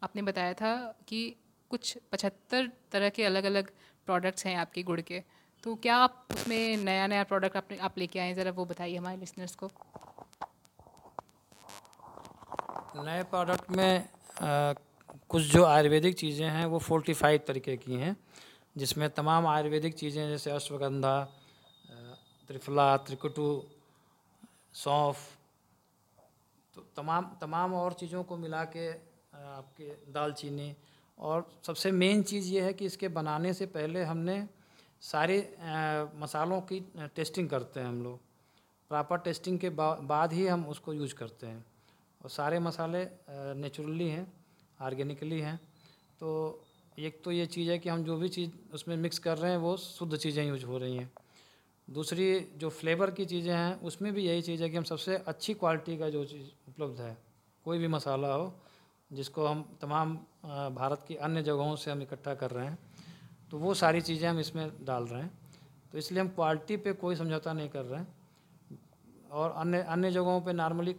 आपने 0.03 0.21
बताया 0.21 0.53
था 0.53 0.75
कि 1.07 1.35
कुछ 1.71 1.97
पचहत्तर 2.11 2.69
तरह 2.91 3.09
के 3.09 3.23
अलग 3.23 3.43
अलग 3.43 3.69
प्रोडक्ट्स 4.07 4.45
हैं 4.45 4.55
आपके 4.57 4.83
गुड़ 4.83 4.99
के। 5.01 5.21
तो 5.63 5.75
क्या 5.75 5.95
आप 5.97 6.27
उसमें 6.33 6.77
नया 6.77 7.05
नया 7.07 7.23
प्रोडक्ट 7.23 7.57
आपने, 7.57 7.77
आप 7.77 7.97
लेके 7.97 8.19
आए 8.19 8.33
ज़रा 8.33 8.51
वो 8.51 8.65
बताइए 8.65 8.97
हमारे 8.97 9.17
लिसनर्स 9.17 9.55
को। 9.55 9.71
नए 12.95 13.23
प्रोडक्ट 13.23 13.71
में 13.71 14.07
आ, 14.41 14.73
कुछ 15.29 15.41
जो 15.43 15.63
आयुर्वेदिक 15.65 16.15
चीज़ें 16.17 16.47
हैं 16.47 16.65
वो 16.65 16.79
फोर्टी 16.79 17.13
फाइव 17.13 17.39
तरीके 17.47 17.75
की 17.77 17.95
हैं 17.95 18.15
जिसमें 18.77 19.09
तमाम 19.09 19.47
आयुर्वेदिक 19.47 19.93
चीज़ें 19.93 20.27
जैसे 20.29 20.51
अश्वगंधा 20.51 21.15
त्रिफला 22.49 22.85
त्रिकुटु 23.05 23.47
सौंफ 24.75 25.17
तो 26.75 26.85
तमाम 26.95 27.29
तमाम 27.41 27.73
और 27.73 27.93
चीज़ों 27.99 28.23
को 28.23 28.37
मिला 28.37 28.63
के 28.75 28.89
आपके 28.91 29.89
दालचीनी। 30.13 30.73
और 31.17 31.47
सबसे 31.67 31.91
मेन 31.91 32.23
चीज़ 32.23 32.49
ये 32.53 32.61
है 32.61 32.73
कि 32.73 32.85
इसके 32.85 33.07
बनाने 33.11 33.53
से 33.53 33.65
पहले 33.67 34.03
हमने 34.03 34.37
सारे 35.03 35.37
मसालों 36.15 36.61
की 36.61 36.79
टेस्टिंग 37.15 37.49
करते 37.49 37.79
हैं 37.79 37.87
हम 37.87 38.03
लोग। 38.03 38.19
प्रॉपर 38.91 39.17
टेस्टिंग 39.19 39.59
के 39.59 39.69
बा, 39.69 39.93
बाद 39.93 40.33
ही 40.33 40.47
हम 40.47 40.65
उसको 40.67 40.93
यूज़ 40.93 41.15
करते 41.15 41.47
हैं। 41.47 41.63
और 42.25 42.29
सारे 42.31 42.59
मसाले 42.59 43.03
नेचुरली 43.55 44.07
हैं 44.09 44.25
ऑर्गेनिकली 44.79 45.39
हैं। 45.39 45.55
तो 46.21 46.29
एक 46.97 47.21
तो 47.23 47.31
ये 47.31 47.45
चीज़ 47.45 47.69
है 47.71 47.77
कि 47.79 47.89
हम 47.89 48.03
जो 48.03 48.15
भी 48.17 48.29
चीज़ 48.29 48.51
उसमें 48.73 48.95
मिक्स 48.97 49.19
कर 49.19 49.37
रहे 49.37 49.51
हैं, 49.51 49.57
वो 49.57 49.75
शुद्ध 49.77 50.15
चीज़ें 50.15 50.43
यूज़ 50.45 50.65
हो 50.65 50.77
रही 50.77 50.95
हैं। 50.97 51.11
दूसरी, 51.87 52.39
जो 52.57 52.69
फ्लेवर 52.69 53.11
की 53.11 53.25
चीज़ें 53.25 53.53
हैं, 53.53 53.79
उसमें 53.81 54.11
भी 54.13 54.23
यही 54.23 54.41
चीज़ 54.41 54.63
है 54.63 54.69
कि 54.69 54.77
हम 54.77 54.83
सबसे 54.83 55.17
अच्छी 55.27 55.53
क्वालिटी 55.53 55.97
का 55.97 56.09
जो 56.09 56.23
चीज़ 56.25 56.47
उपलब्ध 56.69 57.01
है, 57.01 57.17
कोई 57.65 57.77
भी 57.77 57.87
मसाला 57.87 58.33
हो, 58.33 58.51
जिसको 59.11 59.45
हम 59.45 59.63
तमाम 59.81 60.15
भारत 60.75 61.05
की 61.07 61.15
अन्य 61.17 61.43
जगहों 61.43 61.75
से 61.75 61.91
हम 61.91 62.01
इकट्ठा 62.01 62.35
कर 62.35 62.51
रहे 62.51 62.65
हैं 62.65 62.77
तो 63.51 63.57
वो 63.57 63.73
सारी 63.75 64.01
चीज़ें 64.01 64.27
हम 64.29 64.39
इसमें 64.39 64.85
डाल 64.85 65.03
रहे 65.05 65.21
हैं। 65.21 65.31
तो 65.91 65.97
इसलिए 65.97 66.21
हम 66.21 66.29
क्वालिटी 66.31 66.77
पे 66.77 66.93
कोई 66.95 67.15
समझौता 67.15 67.53
नहीं 67.53 67.69
कर 67.69 67.85
रहे 67.85 67.99
हैं। 67.99 68.13
और 69.31 69.51
अन्य 69.51 69.81
अन्य 69.83 70.11
जगहों 70.11 70.41
पे 70.41 70.53
नॉर्मली 70.53 70.95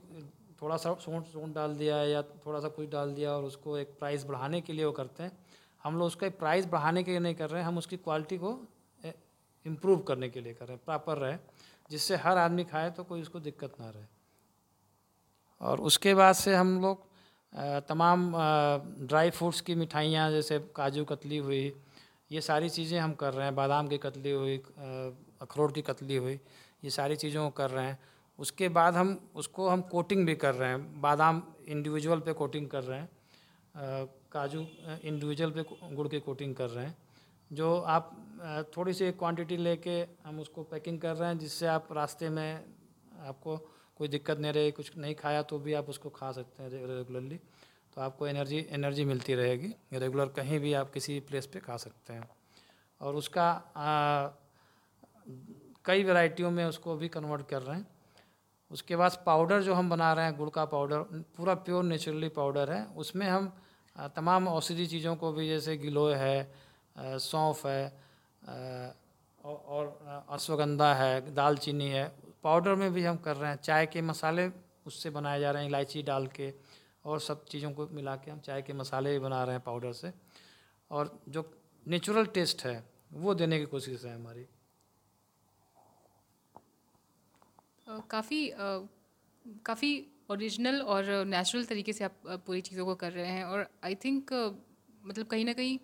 थोड़ा 0.58 0.76
सा 0.76 0.94
सूट 0.96 1.26
सूट 1.26 1.54
डाल 1.54 1.74
दिया 1.76 1.96
या 2.04 2.22
थोड़ा 2.22 2.60
सा 2.60 2.68
कुछ 2.70 2.88
डाल 2.90 3.14
दिया 3.14 3.32
और 3.32 3.44
उसको 3.44 3.76
एक 3.78 3.88
प्राइस 3.98 4.24
बढ़ाने 4.26 4.60
के 4.60 4.72
लिए 4.72 4.84
वो 4.84 4.92
करते 4.92 5.22
हैं। 5.22 5.32
हम 5.84 5.98
लोग 5.98 6.06
उसका 6.06 6.28
प्राइस 6.38 6.66
बढ़ाने 6.66 7.02
के 7.02 7.10
लिए 7.10 7.20
नहीं 7.20 7.34
कर 7.34 7.50
रहे 7.50 7.60
हैं, 7.60 7.68
हम 7.68 7.78
उसकी 7.78 7.96
क्वालिटी 7.98 8.38
को 8.38 8.58
इम्प्रूव 9.66 9.98
करने 10.02 10.28
के 10.28 10.40
लिए 10.40 10.54
कर 10.54 10.66
रहे 10.66 10.76
हैं 10.76 10.84
प्रॉपर 10.84 11.18
रहे, 11.18 11.36
जिससे 11.90 12.16
हर 12.16 12.38
आदमी 12.38 12.64
खाए 12.64 12.90
तो 12.90 13.04
कोई 13.04 13.22
उसको 13.22 13.40
दिक्कत 13.40 13.74
ना 13.80 13.90
रहे। 13.90 14.04
और 15.60 15.80
उसके 15.82 16.14
बाद 16.14 16.34
से 16.34 16.54
हम 16.54 16.80
लोग 16.80 17.04
तमाम 17.88 18.32
ड्राई 19.02 19.30
फ्रूट्स 19.30 19.60
की 19.60 19.74
मिठाइयाँ 19.74 20.30
जैसे 20.30 20.58
काजू 20.76 21.04
कतली 21.04 21.38
हुई, 21.38 21.72
ये 22.30 22.40
सारी 22.40 22.68
चीज़ें 22.70 22.98
हम 22.98 23.14
कर 23.14 23.32
रहे 23.34 23.44
हैं, 23.44 23.54
बादाम 23.54 23.88
की 23.88 23.98
कतली 23.98 24.30
हुई 24.30 24.56
अखरोट 25.42 25.74
की 25.74 25.82
कतली 25.82 26.16
हुई, 26.16 26.34
ये 26.84 26.90
सारी 26.90 27.16
चीज़ों 27.16 27.44
को 27.44 27.56
कर 27.56 27.70
रहे 27.70 27.86
हैं। 27.86 27.98
उसके 28.38 28.68
बाद 28.68 28.94
हम 28.94 29.18
उसको 29.34 29.68
हम 29.68 29.80
कोटिंग 29.82 30.26
भी 30.26 30.34
कर 30.36 30.54
रहे 30.54 30.68
हैं। 30.68 31.00
बादाम 31.00 31.42
इंडिविजुअल 31.68 32.20
पे 32.20 32.32
कोटिंग 32.32 32.68
कर 32.68 32.82
रहे 32.82 33.00
हैं। 33.00 33.08
काजू 34.32 34.60
इंडिविजुअल 35.04 35.50
पे 35.50 35.64
गुड़ 35.94 36.08
की 36.08 36.20
कोटिंग 36.20 36.54
कर 36.54 36.70
रहे 36.70 36.84
हैं। 36.86 36.96
जो 37.50 37.76
आप 37.80 38.12
थोड़ी 38.76 38.92
सी 38.92 39.10
क्वांटिटी 39.12 39.56
लेके 39.56 40.00
हम 40.24 40.40
उसको 40.40 40.62
पैकिंग 40.62 41.00
कर 41.00 41.16
रहे 41.16 41.28
हैं 41.28 41.38
जिससे 41.38 41.66
आप 41.66 41.88
रास्ते 41.92 42.28
में 42.28 42.64
आपको 43.20 43.56
कोई 43.96 44.08
दिक्कत 44.08 44.38
नहीं 44.38 44.52
रहे 44.52 44.70
कुछ 44.70 44.96
नहीं 44.96 45.14
खाया 45.14 45.42
तो 45.42 45.58
भी 45.58 45.72
आप 45.72 45.88
उसको 45.88 46.10
खा 46.10 46.32
सकते 46.32 46.62
हैं 46.62 46.70
रेगुलरली 46.70 47.36
तो 47.96 48.00
आपको 48.00 48.26
एनर्जी 48.26 48.66
एनर्जी 48.70 49.04
मिलती 49.04 49.34
रहेगी। 49.34 49.74
रेगुलर 49.92 50.28
कहीं 50.28 50.58
भी 50.60 50.72
आप 50.74 50.90
किसी 50.90 51.18
प्लेस 51.20 51.46
पे 51.46 51.60
खा 51.60 51.76
सकते 51.76 52.12
हैं। 52.12 52.28
और 53.00 53.16
उसका 53.16 53.50
आ, 53.76 54.28
कई 55.84 56.04
वैरायटियों 56.04 56.50
में 56.50 56.64
उसको 56.64 56.96
भी 56.96 57.08
कन्वर्ट 57.08 57.46
कर 57.48 57.62
रहे 57.62 57.76
हैं। 57.76 57.86
उसके 58.70 58.96
बाद 58.96 59.22
पाउडर 59.26 59.62
जो 59.62 59.74
हम 59.74 59.90
बना 59.90 60.12
रहे 60.12 60.24
हैं, 60.24 60.36
गुड़ 60.36 60.50
का 60.50 60.64
पाउडर 60.64 61.00
पूरा 61.36 61.54
प्योर 61.56 61.84
नेचुरली 61.84 62.28
पाउडर 62.30 62.70
है। 62.70 62.84
उसमें 62.96 63.26
हम 63.26 63.52
तमाम 64.16 64.48
औषधि 64.48 64.86
चीज़ों 64.86 65.14
को 65.16 65.32
भी, 65.32 65.48
जैसे 65.48 65.76
गिलोय 65.76 66.14
है 66.14 67.18
सौंफ 67.18 67.66
है 67.66 67.94
और 69.44 70.24
अश्वगंधा 70.30 70.92
है, 70.94 71.34
दालचीनी 71.34 71.88
है 71.88 72.08
पाउडर 72.44 72.74
में 72.74 72.92
भी 72.92 73.04
हम 73.04 73.16
कर 73.16 73.36
रहे 73.36 73.50
हैं। 73.50 73.58
चाय 73.58 73.86
के 73.86 74.02
मसाले 74.02 74.50
उससे 74.86 75.10
बनाए 75.10 75.40
जा 75.40 75.50
रहे 75.50 75.62
हैं, 75.62 75.68
इलायची 75.68 76.02
डाल 76.02 76.26
के, 76.26 76.52
और 77.04 77.20
सब 77.20 77.44
चीज़ों 77.44 77.70
को 77.72 77.86
मिला 77.92 78.16
के 78.16 78.30
हम 78.30 78.38
चाय 78.40 78.62
के 78.62 78.72
मसाले 78.72 79.12
भी 79.12 79.18
बना 79.18 79.42
रहे 79.44 79.54
हैं 79.54 79.62
पाउडर 79.64 79.92
से। 79.92 80.12
और 80.90 81.18
जो 81.28 81.50
नेचुरल 81.86 82.26
टेस्ट 82.26 82.64
है, 82.64 82.82
वो 83.12 83.34
देने 83.34 83.58
की 83.58 83.64
कोशिश 83.66 84.04
है 84.04 84.14
हमारी। 84.14 84.46
काफ़ी 87.86 88.40
काफ़ी 89.66 89.90
ओरिजिनल 90.30 90.80
और 90.82 91.24
नेचुरल 91.26 91.64
तरीके 91.64 91.92
से 91.92 92.04
आप 92.04 92.42
पूरी 92.46 92.60
चीज़ों 92.60 92.84
को 92.86 92.94
कर 92.94 93.12
रहे 93.12 93.26
हैं 93.26 93.44
और 93.44 93.66
आई 93.84 93.94
थिंक 93.94 94.32
मतलब 95.06 95.26
कहीं 95.26 95.44
ना 95.44 95.52
कहीं 95.52 95.76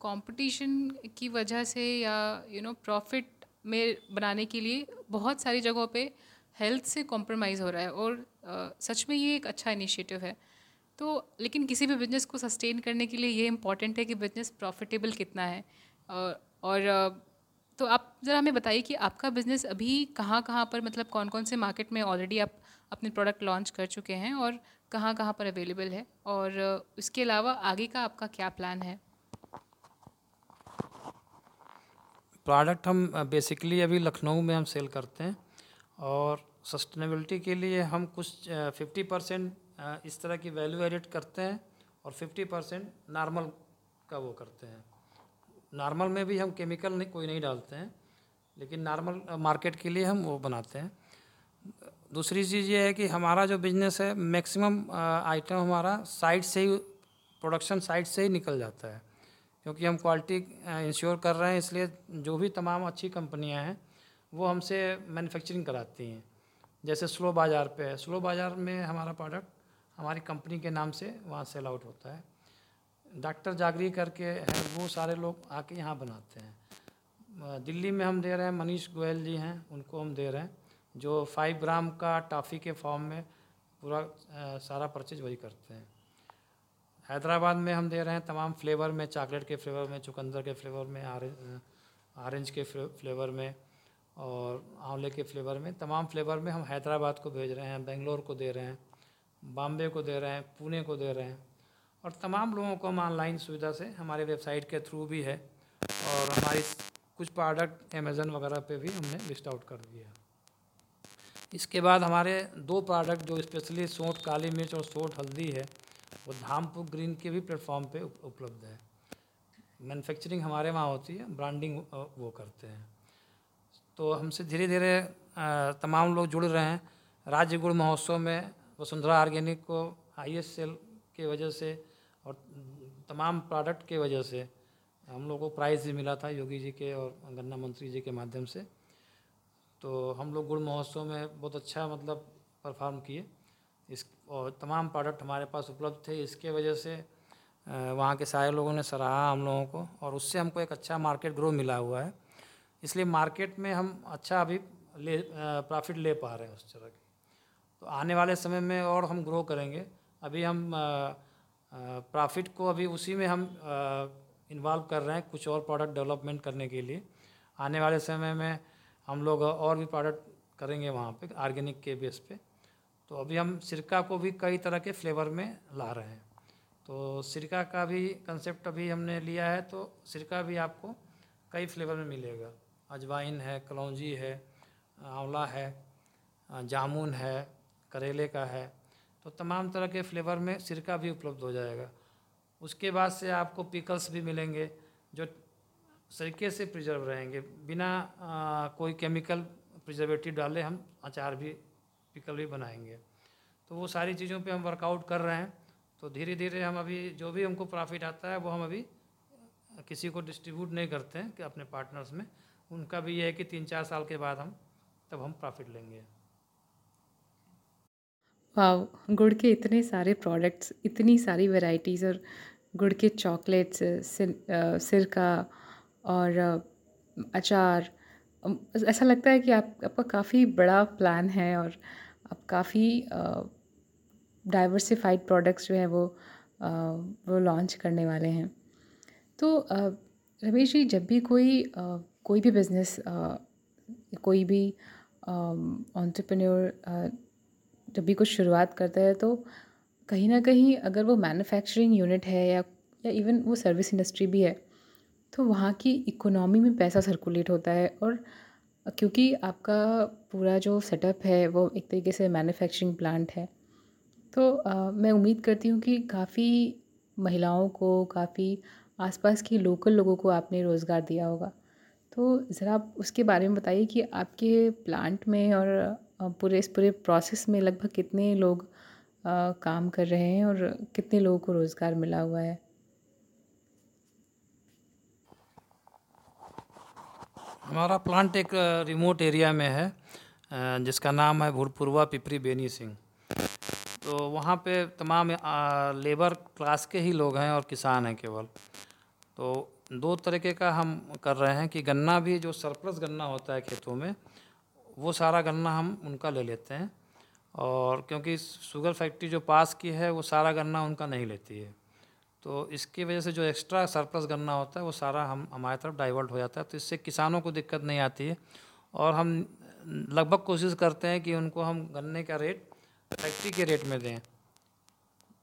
कंपटीशन 0.00 0.90
की 1.18 1.28
वजह 1.28 1.64
से 1.64 1.84
या 1.98 2.16
यू 2.50 2.62
नो 2.62 2.72
प्रॉफिट 2.84 3.44
में 3.66 3.96
बनाने 4.14 4.44
के 4.46 4.60
लिए 4.60 4.86
बहुत 5.10 5.42
सारी 5.42 5.60
जगहों 5.60 5.86
पे 5.86 6.10
हेल्थ 6.56 6.84
से 6.84 7.02
कॉम्प्रोमाइज़ 7.02 7.62
हो 7.62 7.70
रहा 7.70 7.82
है 7.82 7.90
और 7.92 8.26
आ, 8.46 8.68
सच 8.80 9.06
में 9.08 9.16
ये 9.16 9.34
एक 9.36 9.46
अच्छा 9.46 9.70
इनिशिएटिव 9.70 10.20
है। 10.20 10.36
तो 10.98 11.36
लेकिन 11.40 11.66
किसी 11.66 11.86
भी 11.86 11.94
बिज़नेस 11.96 12.24
को 12.24 12.38
सस्टेन 12.38 12.78
करने 12.78 13.06
के 13.06 13.16
लिए 13.16 13.30
ये 13.30 13.46
इंपॉर्टेंट 13.46 13.98
है 13.98 14.04
कि 14.04 14.14
बिज़नेस 14.16 14.50
प्रॉफिटेबल 14.58 15.12
कितना 15.12 15.46
है। 15.46 15.64
और, 16.08 16.88
तो 17.78 17.86
आप 17.86 18.12
ज़रा 18.24 18.38
हमें 18.38 18.54
बताइए 18.54 18.82
कि 18.82 18.94
आपका 19.06 19.30
बिज़नेस 19.30 19.64
अभी 19.66 20.04
कहाँ 20.16 20.40
कहाँ 20.42 20.64
पर 20.72 20.80
मतलब 20.80 21.06
कौन 21.06 21.28
कौन 21.28 21.44
से 21.44 21.56
मार्केट 21.56 21.92
में 21.92 22.00
ऑलरेडी 22.02 22.38
आप 22.38 22.52
अपने 22.92 23.10
प्रोडक्ट 23.10 23.42
लॉन्च 23.42 23.70
कर 23.70 23.86
चुके 23.86 24.14
हैं 24.14 24.32
और 24.34 24.58
कहाँ 24.92 25.14
कहाँ 25.14 25.32
पर 25.38 25.46
अवेलेबल 25.46 25.88
है? 25.88 26.06
और 26.26 26.86
इसके 26.98 27.22
अलावा 27.22 27.52
आगे 27.70 27.86
का 27.86 28.00
आपका 28.00 28.26
क्या 28.26 28.48
प्लान 28.48 28.82
है? 28.82 28.98
प्रोडक्ट 32.46 32.86
हम 32.86 33.06
बेसिकली 33.30 33.80
अभी 33.80 33.98
लखनऊ 33.98 34.40
में 34.40 34.54
हम 34.54 34.64
सेल 34.72 34.88
करते 34.88 35.24
हैं 35.24 35.36
और 36.04 36.44
सस्टेनेबिलिटी 36.64 37.38
के 37.40 37.54
लिए 37.54 37.80
हम 37.92 38.06
कुछ 38.16 38.48
फिफ्टी 38.48 39.02
परसेंट 39.02 39.52
इस 40.06 40.20
तरह 40.22 40.36
की 40.36 40.50
वैल्यू 40.50 40.82
एडिट 40.82 41.06
करते 41.12 41.42
हैं 41.42 41.60
और 42.04 42.12
फिफ्टी 42.12 42.44
परसेंट 42.44 42.92
नॉर्मल 43.10 43.50
का 44.08 44.18
वो 44.18 44.32
करते 44.32 44.66
हैं। 44.66 44.84
नॉर्मल 45.74 46.08
में 46.08 46.24
भी 46.26 46.38
हम 46.38 46.50
केमिकल 46.52 46.92
नहीं, 46.92 47.08
कोई 47.10 47.26
नहीं 47.26 47.40
डालते 47.40 47.76
हैं, 47.76 47.94
लेकिन 48.56 48.80
नॉर्मल 48.80 49.20
मार्केट 49.38 49.76
के 49.76 49.88
लिए 49.88 50.04
हम 50.04 50.22
वो 50.24 50.38
बनाते 50.38 50.78
हैं। 50.78 50.90
दूसरी 52.12 52.44
चीज़ 52.44 52.70
ये 52.70 52.82
है 52.82 52.92
कि 52.94 53.06
हमारा 53.08 53.46
जो 53.46 53.58
बिज़नेस 53.58 54.00
है, 54.00 54.12
मैक्सिमम 54.14 54.84
आइटम 54.92 55.56
हमारा 55.56 55.96
साइड 56.06 56.42
से 56.44 56.60
ही, 56.60 56.76
प्रोडक्शन 57.42 57.80
साइड 57.80 58.06
से 58.06 58.22
ही 58.22 58.28
निकल 58.28 58.58
जाता 58.58 58.88
है, 58.88 59.00
क्योंकि 59.66 59.86
हम 59.86 59.96
क्वालिटी 59.96 60.36
इंश्योर 60.66 61.16
कर 61.16 61.36
रहे 61.36 61.50
हैं, 61.50 61.58
इसलिए 61.58 61.88
जो 62.10 62.36
भी 62.38 62.48
तमाम 62.50 62.86
अच्छी 62.86 63.08
कंपनियाँ 63.10 63.62
हैं, 63.62 63.80
वो 64.32 64.46
हमसे 64.46 64.78
मैन्युफैक्चरिंग 65.08 65.64
कराती 65.66 66.10
हैं। 66.10 66.22
जैसे 66.84 67.06
स्लो 67.06 67.32
बाज़ार 67.32 67.68
पे 67.68 67.84
है, 67.84 67.96
स्लो 67.96 68.20
बाज़ार 68.20 68.54
में 68.56 68.82
हमारा 68.82 69.12
प्रोडक्ट 69.12 69.52
हमारी 69.98 70.20
कंपनी 70.20 70.58
के 70.60 70.70
नाम 70.70 70.90
से 70.90 71.14
वहाँ 71.26 71.44
सेल 71.44 71.66
आउट 71.66 71.84
होता 71.84 72.14
है। 72.14 72.22
डॉक्टर 73.06 73.54
जागरी 73.54 73.90
करके 73.90 74.24
हैं, 74.24 74.62
वो 74.76 74.86
सारे 74.88 75.14
लोग 75.14 75.42
आके 75.50 75.74
यहाँ 75.74 75.96
बनाते 75.98 76.40
हैं। 76.40 77.62
दिल्ली 77.64 77.90
में 77.90 78.04
हम 78.04 78.20
दे 78.20 78.34
रहे 78.36 78.46
हैं, 78.46 78.52
मनीष 78.52 78.88
गोयल 78.94 79.22
जी 79.24 79.36
हैं, 79.36 79.66
उनको 79.72 80.00
हम 80.00 80.14
दे 80.14 80.30
रहे 80.30 80.42
हैं, 80.42 80.56
जो 80.94 81.24
फाइव 81.24 81.56
ग्राम 81.56 81.88
का 81.96 82.18
टॉफ़ी 82.30 82.58
के 82.58 82.72
फॉर्म 82.72 83.02
में 83.02 83.22
पूरा 83.82 84.02
सारा 84.60 84.86
परचेज 84.86 85.20
वही 85.20 85.36
करते 85.36 85.74
हैं। 85.74 85.86
हैदराबाद 87.08 87.56
में 87.56 87.72
हम 87.72 87.88
दे 87.88 88.02
रहे 88.02 88.14
हैं, 88.14 88.24
तमाम 88.26 88.52
फ्लेवर 88.52 88.90
में 88.90 89.06
चॉकलेट 89.06 89.44
के 89.44 89.56
फ्लेवर 89.56 89.88
में, 89.88 89.98
चुकंदर 90.00 90.42
के 90.42 90.52
फ्लेवर 90.52 90.86
में 90.86 91.04
ऑरेंज 92.16 92.50
के 92.50 92.62
फ्लेवर 92.64 93.30
में 93.30 93.54
और 94.16 94.64
आंवले 94.82 95.10
के 95.10 95.22
फ्लेवर 95.22 95.58
में, 95.58 95.72
तमाम 95.74 96.06
फ्लेवर 96.06 96.38
में 96.38 96.52
हम 96.52 96.62
हैदराबाद 96.64 97.18
को 97.18 97.30
भेज 97.30 97.52
रहे 97.52 97.66
हैं, 97.66 97.84
बेंगलोर 97.84 98.20
को 98.20 98.34
दे 98.34 98.50
रहे 98.52 98.64
हैं, 98.64 98.78
बॉम्बे 99.42 99.88
को 99.88 100.02
दे 100.02 100.18
रहे 100.20 100.30
हैं, 100.30 100.42
पुणे 100.58 100.82
को 100.82 100.96
दे 100.96 101.12
रहे 101.12 101.24
हैं। 101.24 101.53
और 102.04 102.12
तमाम 102.22 102.54
लोगों 102.56 102.76
को 102.76 102.88
हम 102.88 102.98
ऑनलाइन 103.00 103.38
सुविधा 103.38 103.70
से 103.72 103.84
हमारे 103.98 104.24
वेबसाइट 104.24 104.68
के 104.70 104.80
थ्रू 104.80 105.06
भी 105.06 105.20
है 105.22 105.36
और 105.82 106.30
हमारी 106.30 106.62
कुछ 107.18 107.28
प्रोडक्ट 107.30 107.94
अमेज़न 107.96 108.30
वगैरह 108.30 108.60
पे 108.60 108.76
भी 108.76 108.88
हमने 108.88 109.18
लिस्ट 109.28 109.48
आउट 109.48 109.64
कर 109.64 109.76
दिया 109.92 110.12
इसके 111.54 111.80
बाद 111.80 112.02
हमारे 112.02 112.34
दो 112.68 112.80
प्रोडक्ट 112.82 113.22
जो 113.22 113.40
स्पेशली 113.42 113.86
सोट 113.86 114.18
काली 114.22 114.50
मिर्च 114.50 114.74
और 114.74 114.82
सोट 114.84 115.18
हल्दी 115.18 115.50
है, 115.50 115.62
वो 116.26 116.32
धामपुर 116.34 116.84
ग्रीन 116.86 117.14
के 117.14 117.30
भी 117.30 117.40
प्लेटफॉर्म 117.40 117.84
पे 117.92 118.00
उपलब्ध 118.00 118.64
है। 118.64 118.78
मैन्युफैक्चरिंग 119.82 120.42
हमारे 120.42 120.70
वहाँ 120.70 120.86
होती 120.88 121.16
है 121.16 121.24
ब्रांडिंग 121.36 121.78
वो 122.18 122.30
करते 122.36 122.66
हैं। 122.66 122.86
तो 123.98 124.12
हमसे 124.12 124.44
धीरे 124.44 124.66
धीरे 124.68 125.00
तमाम 125.82 126.14
लोग 126.14 126.26
जुड़ 126.26 126.44
रहे 126.44 126.64
हैं। 126.64 126.80
राज्य 127.26 127.58
गुड़ 127.58 127.72
महोत्सव 127.72 128.18
में 128.18 128.50
वसुंधरा 128.80 129.20
ऑर्गेनिक 129.20 129.62
को 129.64 129.82
हाईएस्ट 130.16 130.50
सेल 130.50 130.76
के 131.16 131.26
वजह 131.26 131.50
से 131.50 131.72
और 132.26 132.36
तमाम 133.08 133.40
प्रोडक्ट 133.42 133.86
के 133.88 133.98
वजह 133.98 134.22
से 134.22 134.48
हम 135.08 135.28
लोग 135.28 135.40
को 135.40 135.48
प्राइज़ 135.50 135.86
भी 135.86 135.92
मिला 135.92 136.14
था 136.16 136.28
योगी 136.30 136.58
जी 136.58 136.70
के 136.72 136.92
और 136.94 137.10
गन्ना 137.30 137.56
मंत्री 137.56 137.88
जी 137.90 138.00
के 138.00 138.10
माध्यम 138.10 138.44
से। 138.44 138.60
तो 139.82 140.12
हम 140.12 140.32
लोग 140.34 140.46
गुड़ 140.48 140.58
महोत्सव 140.60 141.04
में 141.04 141.40
बहुत 141.40 141.56
अच्छा 141.56 141.86
मतलब 141.88 142.24
परफॉर्म 142.64 143.00
किए। 143.00 143.24
इस 143.88 144.06
और 144.28 144.50
तमाम 144.60 144.88
प्रोडक्ट 144.88 145.22
हमारे 145.22 145.44
पास 145.44 145.70
उपलब्ध 145.70 146.08
थे। 146.08 146.22
इसके 146.22 146.50
वजह 146.50 146.74
से 146.74 146.96
वहाँ 147.66 148.14
के 148.16 148.24
सारे 148.24 148.50
लोगों 148.50 148.72
ने 148.72 148.82
सराहा 148.82 149.30
हम 149.30 149.44
लोगों 149.44 149.64
को 149.66 150.06
और 150.06 150.14
उससे 150.14 150.38
हमको 150.38 150.60
एक 150.60 150.72
अच्छा 150.72 150.98
मार्केट 150.98 151.34
ग्रो 151.34 151.50
मिला 151.52 151.76
हुआ 151.76 152.02
है। 152.02 152.12
इसलिए 152.82 153.04
मार्केट 153.04 153.58
में 153.58 153.72
हम 153.72 154.02
अच्छा 154.06 154.40
अभी 154.40 154.58
ले 154.98 155.16
प्रॉफिट 155.28 155.96
ले 155.96 156.12
पा 156.14 156.34
रहे 156.34 156.48
हैं 156.48 156.54
उस 156.54 156.72
तरह 156.72 156.88
की। 156.88 157.00
तो 157.82 157.86
आने 157.86 158.14
वाले 158.14 158.36
समय 158.36 158.60
में 158.60 158.80
और 158.82 159.04
हम 159.04 159.22
ग्रो 159.24 159.42
करेंगे। 159.42 159.84
अभी 160.22 160.42
हम 160.42 160.70
प्रॉफिट 161.74 162.48
को 162.56 162.66
अभी 162.66 162.86
उसी 162.86 163.14
में 163.14 163.26
हम 163.26 163.42
इन्वॉल्व 164.50 164.82
कर 164.82 165.02
रहे 165.02 165.16
हैं 165.16 165.28
कुछ 165.30 165.46
और 165.48 165.60
प्रोडक्ट 165.60 165.94
डेवलपमेंट 165.94 166.40
करने 166.42 166.68
के 166.68 166.82
लिए। 166.82 167.02
आने 167.58 167.80
वाले 167.80 167.98
समय 168.00 168.34
में 168.34 168.58
हम 169.08 169.22
लोग 169.24 169.42
और 169.42 169.78
भी 169.78 169.86
प्रोडक्ट 169.86 170.58
करेंगे 170.58 170.90
वहाँ 170.90 171.12
पे 171.12 171.28
ऑर्गेनिक 171.36 171.80
के 171.80 171.94
बेस 171.94 172.18
पे। 172.18 172.38
तो 173.10 173.16
अभी 173.16 173.36
हम 173.36 173.58
सिरका 173.60 174.00
को 174.00 174.18
भी 174.18 174.30
कई 174.32 174.58
तरह 174.58 174.78
के 174.78 174.92
फ्लेवर 174.92 175.28
में 175.30 175.58
ला 175.74 175.90
रहे 175.92 176.08
हैं। 176.08 176.22
तो 176.86 177.22
सिरका 177.22 177.62
का 177.64 177.84
भी 177.84 178.06
कंसेप्ट 178.26 178.68
अभी 178.68 178.88
हमने 178.88 179.18
लिया 179.20 179.50
है 179.50 179.60
तो 179.62 179.90
सिरका 180.06 180.42
भी 180.42 180.56
आपको 180.58 180.94
कई 181.52 181.66
फ्लेवर 181.66 181.96
में 181.96 182.04
मिलेगा। 182.06 182.50
अजवाइन 182.90 183.40
है, 183.40 183.58
कलौजी 183.60 184.12
है, 184.12 184.32
आंवला 184.98 185.44
है 185.46 185.84
जामुन 186.50 187.12
है, 187.14 187.48
करेले 187.92 188.28
का 188.28 188.44
है। 188.44 188.72
तो 189.24 189.30
तमाम 189.30 189.70
तरह 189.70 189.86
के 189.86 190.02
फ्लेवर 190.02 190.38
में 190.38 190.58
सिरका 190.58 190.96
भी 190.96 191.10
उपलब्ध 191.10 191.40
हो 191.40 191.52
जाएगा। 191.52 191.90
उसके 192.60 192.90
बाद 192.90 193.12
से 193.12 193.30
आपको 193.30 193.62
पिकल्स 193.64 194.10
भी 194.10 194.20
मिलेंगे 194.22 194.70
जो 195.14 195.26
तरीके 195.26 196.50
से 196.50 196.66
प्रिजर्व 196.66 197.08
रहेंगे। 197.10 197.40
बिना 197.40 197.88
आ, 198.20 198.68
कोई 198.68 198.92
केमिकल 198.92 199.40
प्रिजर्वेटिव 199.84 200.34
डाले 200.34 200.62
हम 200.62 200.84
अचार 201.04 201.36
भी 201.36 201.52
पिकल 202.14 202.36
भी 202.36 202.46
बनाएँगे। 202.46 202.96
तो 203.70 203.74
वो 203.74 203.86
सारी 203.86 204.14
चीज़ों 204.14 204.40
पे 204.40 204.50
हम 204.50 204.62
वर्कआउट 204.62 205.08
कर 205.08 205.20
रहे 205.20 205.36
हैं। 205.36 205.52
तो 206.00 206.10
धीरे 206.10 206.34
धीरे 206.34 206.62
हम 206.62 206.78
अभी 206.78 207.10
जो 207.10 207.32
भी 207.32 207.44
हमको 207.44 207.64
प्रॉफिट 207.64 208.04
आता 208.04 208.30
है 208.30 208.36
वो 208.36 208.50
हम 208.50 208.64
अभी 208.64 208.84
किसी 209.88 210.08
को 210.08 210.20
डिस्ट्रीब्यूट 210.20 210.70
नहीं 210.70 210.88
करते 210.88 211.18
हैं 211.18 211.30
कि 211.30 211.42
अपने 211.42 211.64
पार्टनर्स 211.64 212.12
में। 212.12 212.26
उनका 212.70 213.00
भी 213.00 213.16
ये 213.16 213.24
है 213.24 213.32
कि 213.32 213.44
तीन 213.44 213.64
चार 213.64 213.84
साल 213.84 214.04
के 214.04 214.16
बाद 214.16 214.38
हम 214.38 214.54
तब 215.10 215.22
हम 215.22 215.32
प्रॉफिट 215.32 215.68
लेंगे। 215.68 216.02
वाव, 218.56 218.88
गुड़ 219.10 219.32
के 219.34 219.50
इतने 219.50 219.82
सारे 219.82 220.12
प्रोडक्ट्स 220.14 220.72
इतनी 220.84 221.16
सारी 221.18 221.48
वैरायटीज़ 221.48 222.04
और 222.06 222.20
गुड़ 222.76 222.92
के 222.92 223.08
चॉकलेट्स 223.08 223.78
सिरका 224.84 225.46
और 226.04 226.38
अचार। 227.34 227.90
ऐसा 228.88 229.04
लगता 229.04 229.30
है 229.30 229.40
कि 229.40 229.50
आप, 229.50 229.76
आपका 229.84 230.02
काफ़ी 230.02 230.44
बड़ा 230.46 230.82
प्लान 230.84 231.28
है 231.28 231.56
और 231.56 231.72
आप 232.32 232.44
काफ़ी 232.48 233.08
डाइवर्सिफाइड 234.44 235.26
प्रोडक्ट्स 235.26 235.68
जो 235.68 235.74
हैं 235.74 235.86
वो 235.86 236.06
वो 236.62 237.38
लॉन्च 237.38 237.74
करने 237.74 238.06
वाले 238.06 238.28
हैं। 238.28 238.50
तो 239.38 239.66
रमेश 239.70 240.72
जी, 240.72 240.84
जब 240.84 241.06
भी 241.06 241.20
कोई 241.20 241.62
कोई 242.24 242.40
भी 242.40 242.50
बिज़नेस 242.50 242.96
कोई 244.22 244.44
भी 244.44 244.74
ऑन्टरप्रेन्योर 245.28 246.72
जब 247.88 248.04
भी 248.04 248.14
कुछ 248.14 248.28
शुरुआत 248.28 248.74
करता 248.74 249.00
है 249.00 249.14
तो 249.14 249.34
कहीं 250.08 250.28
ना 250.28 250.40
कहीं 250.40 250.76
अगर 250.76 251.04
वो 251.04 251.16
मैन्युफैक्चरिंग 251.16 251.96
यूनिट 251.96 252.26
है 252.26 252.46
या 252.48 252.64
या 253.04 253.12
इवन 253.12 253.40
वो 253.42 253.54
सर्विस 253.54 253.94
इंडस्ट्री 253.94 254.26
भी 254.26 254.40
है 254.42 254.56
तो 255.32 255.44
वहाँ 255.44 255.72
की 255.72 255.92
इकोनॉमी 256.08 256.60
में 256.60 256.76
पैसा 256.76 257.00
सर्कुलेट 257.00 257.50
होता 257.50 257.70
है 257.70 257.88
और 258.02 258.18
क्योंकि 258.98 259.32
आपका 259.34 260.04
पूरा 260.32 260.58
जो 260.58 260.80
सेटअप 260.80 261.20
है 261.24 261.46
वो 261.48 261.70
एक 261.76 261.88
तरीके 261.90 262.12
से 262.12 262.28
मैन्युफैक्चरिंग 262.28 262.94
प्लांट 262.96 263.32
है। 263.32 263.48
तो 264.32 264.56
आ, 264.56 264.90
मैं 264.90 265.12
उम्मीद 265.12 265.40
करती 265.40 265.68
हूँ 265.68 265.80
कि 265.80 265.98
काफ़ी 266.00 266.74
महिलाओं 267.16 267.68
को 267.68 268.04
काफ़ी 268.04 268.58
आसपास 268.98 269.42
के 269.42 269.58
लोकल 269.58 269.92
लोगों 269.92 270.16
को 270.16 270.28
आपने 270.28 270.62
रोज़गार 270.62 271.00
दिया 271.00 271.26
होगा। 271.26 271.52
तो 272.12 272.40
ज़रा 272.52 272.74
आप 272.74 272.94
उसके 272.98 273.22
बारे 273.22 273.48
में 273.48 273.56
बताइए 273.56 273.86
कि 273.86 274.02
आपके 274.02 274.70
प्लांट 274.70 275.28
में 275.28 275.54
और 275.54 275.68
पूरे 276.20 276.58
इस 276.58 276.68
पूरे 276.68 276.90
प्रोसेस 277.06 277.48
में 277.48 277.60
लगभग 277.60 277.90
कितने 277.94 278.34
लोग 278.34 278.66
काम 279.62 279.88
कर 279.90 280.06
रहे 280.06 280.28
हैं 280.28 280.44
और 280.44 280.56
कितने 280.94 281.20
लोगों 281.20 281.38
को 281.38 281.52
रोज़गार 281.52 281.94
मिला 281.94 282.20
हुआ 282.20 282.40
है? 282.40 282.58
हमारा 287.64 287.96
प्लांट 287.98 288.36
एक 288.36 288.48
रिमोट 288.88 289.22
एरिया 289.22 289.52
में 289.52 289.68
है 289.68 290.84
जिसका 290.84 291.10
नाम 291.12 291.42
है 291.42 291.50
भूरपुरवा 291.52 292.04
पिपरी 292.04 292.38
बेनी 292.38 292.68
सिंह। 292.68 292.96
तो 294.04 294.18
वहाँ 294.30 294.56
पे 294.64 294.84
तमाम 294.98 295.30
लेबर 295.98 296.34
क्लास 296.56 296.86
के 296.86 296.98
ही 296.98 297.12
लोग 297.12 297.36
हैं 297.38 297.50
और 297.50 297.66
किसान 297.70 298.06
हैं 298.06 298.14
केवल। 298.16 298.44
तो 299.38 299.52
दो 299.94 300.14
तरीके 300.16 300.52
का 300.52 300.70
हम 300.72 301.00
कर 301.24 301.36
रहे 301.36 301.54
हैं 301.56 301.68
कि 301.68 301.82
गन्ना 301.82 302.18
भी 302.20 302.38
जो 302.38 302.52
सरप्लस 302.54 302.98
गन्ना 303.00 303.24
होता 303.26 303.54
है 303.54 303.60
खेतों 303.60 303.94
में 303.94 304.14
वो 304.98 305.12
सारा 305.12 305.42
गन्ना 305.42 305.78
हम 305.78 306.02
उनका 306.04 306.30
ले 306.30 306.42
लेते 306.42 306.74
हैं। 306.74 306.90
और 307.54 308.02
क्योंकि 308.02 308.36
शुगर 308.36 308.92
फैक्ट्री 308.92 309.28
जो 309.28 309.40
पास 309.40 309.74
की 309.74 309.90
है, 309.90 310.10
वो 310.10 310.22
सारा 310.22 310.52
गन्ना 310.52 310.82
उनका 310.82 311.06
नहीं 311.06 311.26
लेती 311.26 311.58
है। 311.58 311.74
तो 312.42 312.68
इसकी 312.72 313.04
वजह 313.04 313.20
से 313.20 313.32
जो 313.32 313.42
एक्स्ट्रा 313.42 313.86
सरप्लस 313.86 314.24
गन्ना 314.24 314.52
होता 314.52 314.80
है, 314.80 314.86
वो 314.86 314.92
सारा 314.92 315.24
हम, 315.24 315.48
हमारे 315.52 315.76
तरफ़ 315.76 315.94
डाइवर्ट 315.94 316.30
हो 316.30 316.38
जाता 316.38 316.60
है। 316.60 316.66
तो 316.70 316.76
इससे 316.76 316.96
किसानों 316.96 317.40
को 317.40 317.52
दिक्कत 317.52 317.82
नहीं 317.82 317.98
आती 317.98 318.28
है। 318.28 318.36
और 318.94 319.14
हम 319.14 319.58
लगभग 319.86 320.38
कोशिश 320.38 320.74
करते 320.74 321.08
हैं 321.08 321.20
कि 321.20 321.34
उनको 321.34 321.62
हम 321.62 321.86
गन्ने 321.86 322.22
का 322.22 322.36
रेट 322.36 322.70
फैक्ट्री 323.12 323.50
के 323.50 323.64
रेट 323.64 323.84
में 323.84 324.00
दें। 324.00 324.18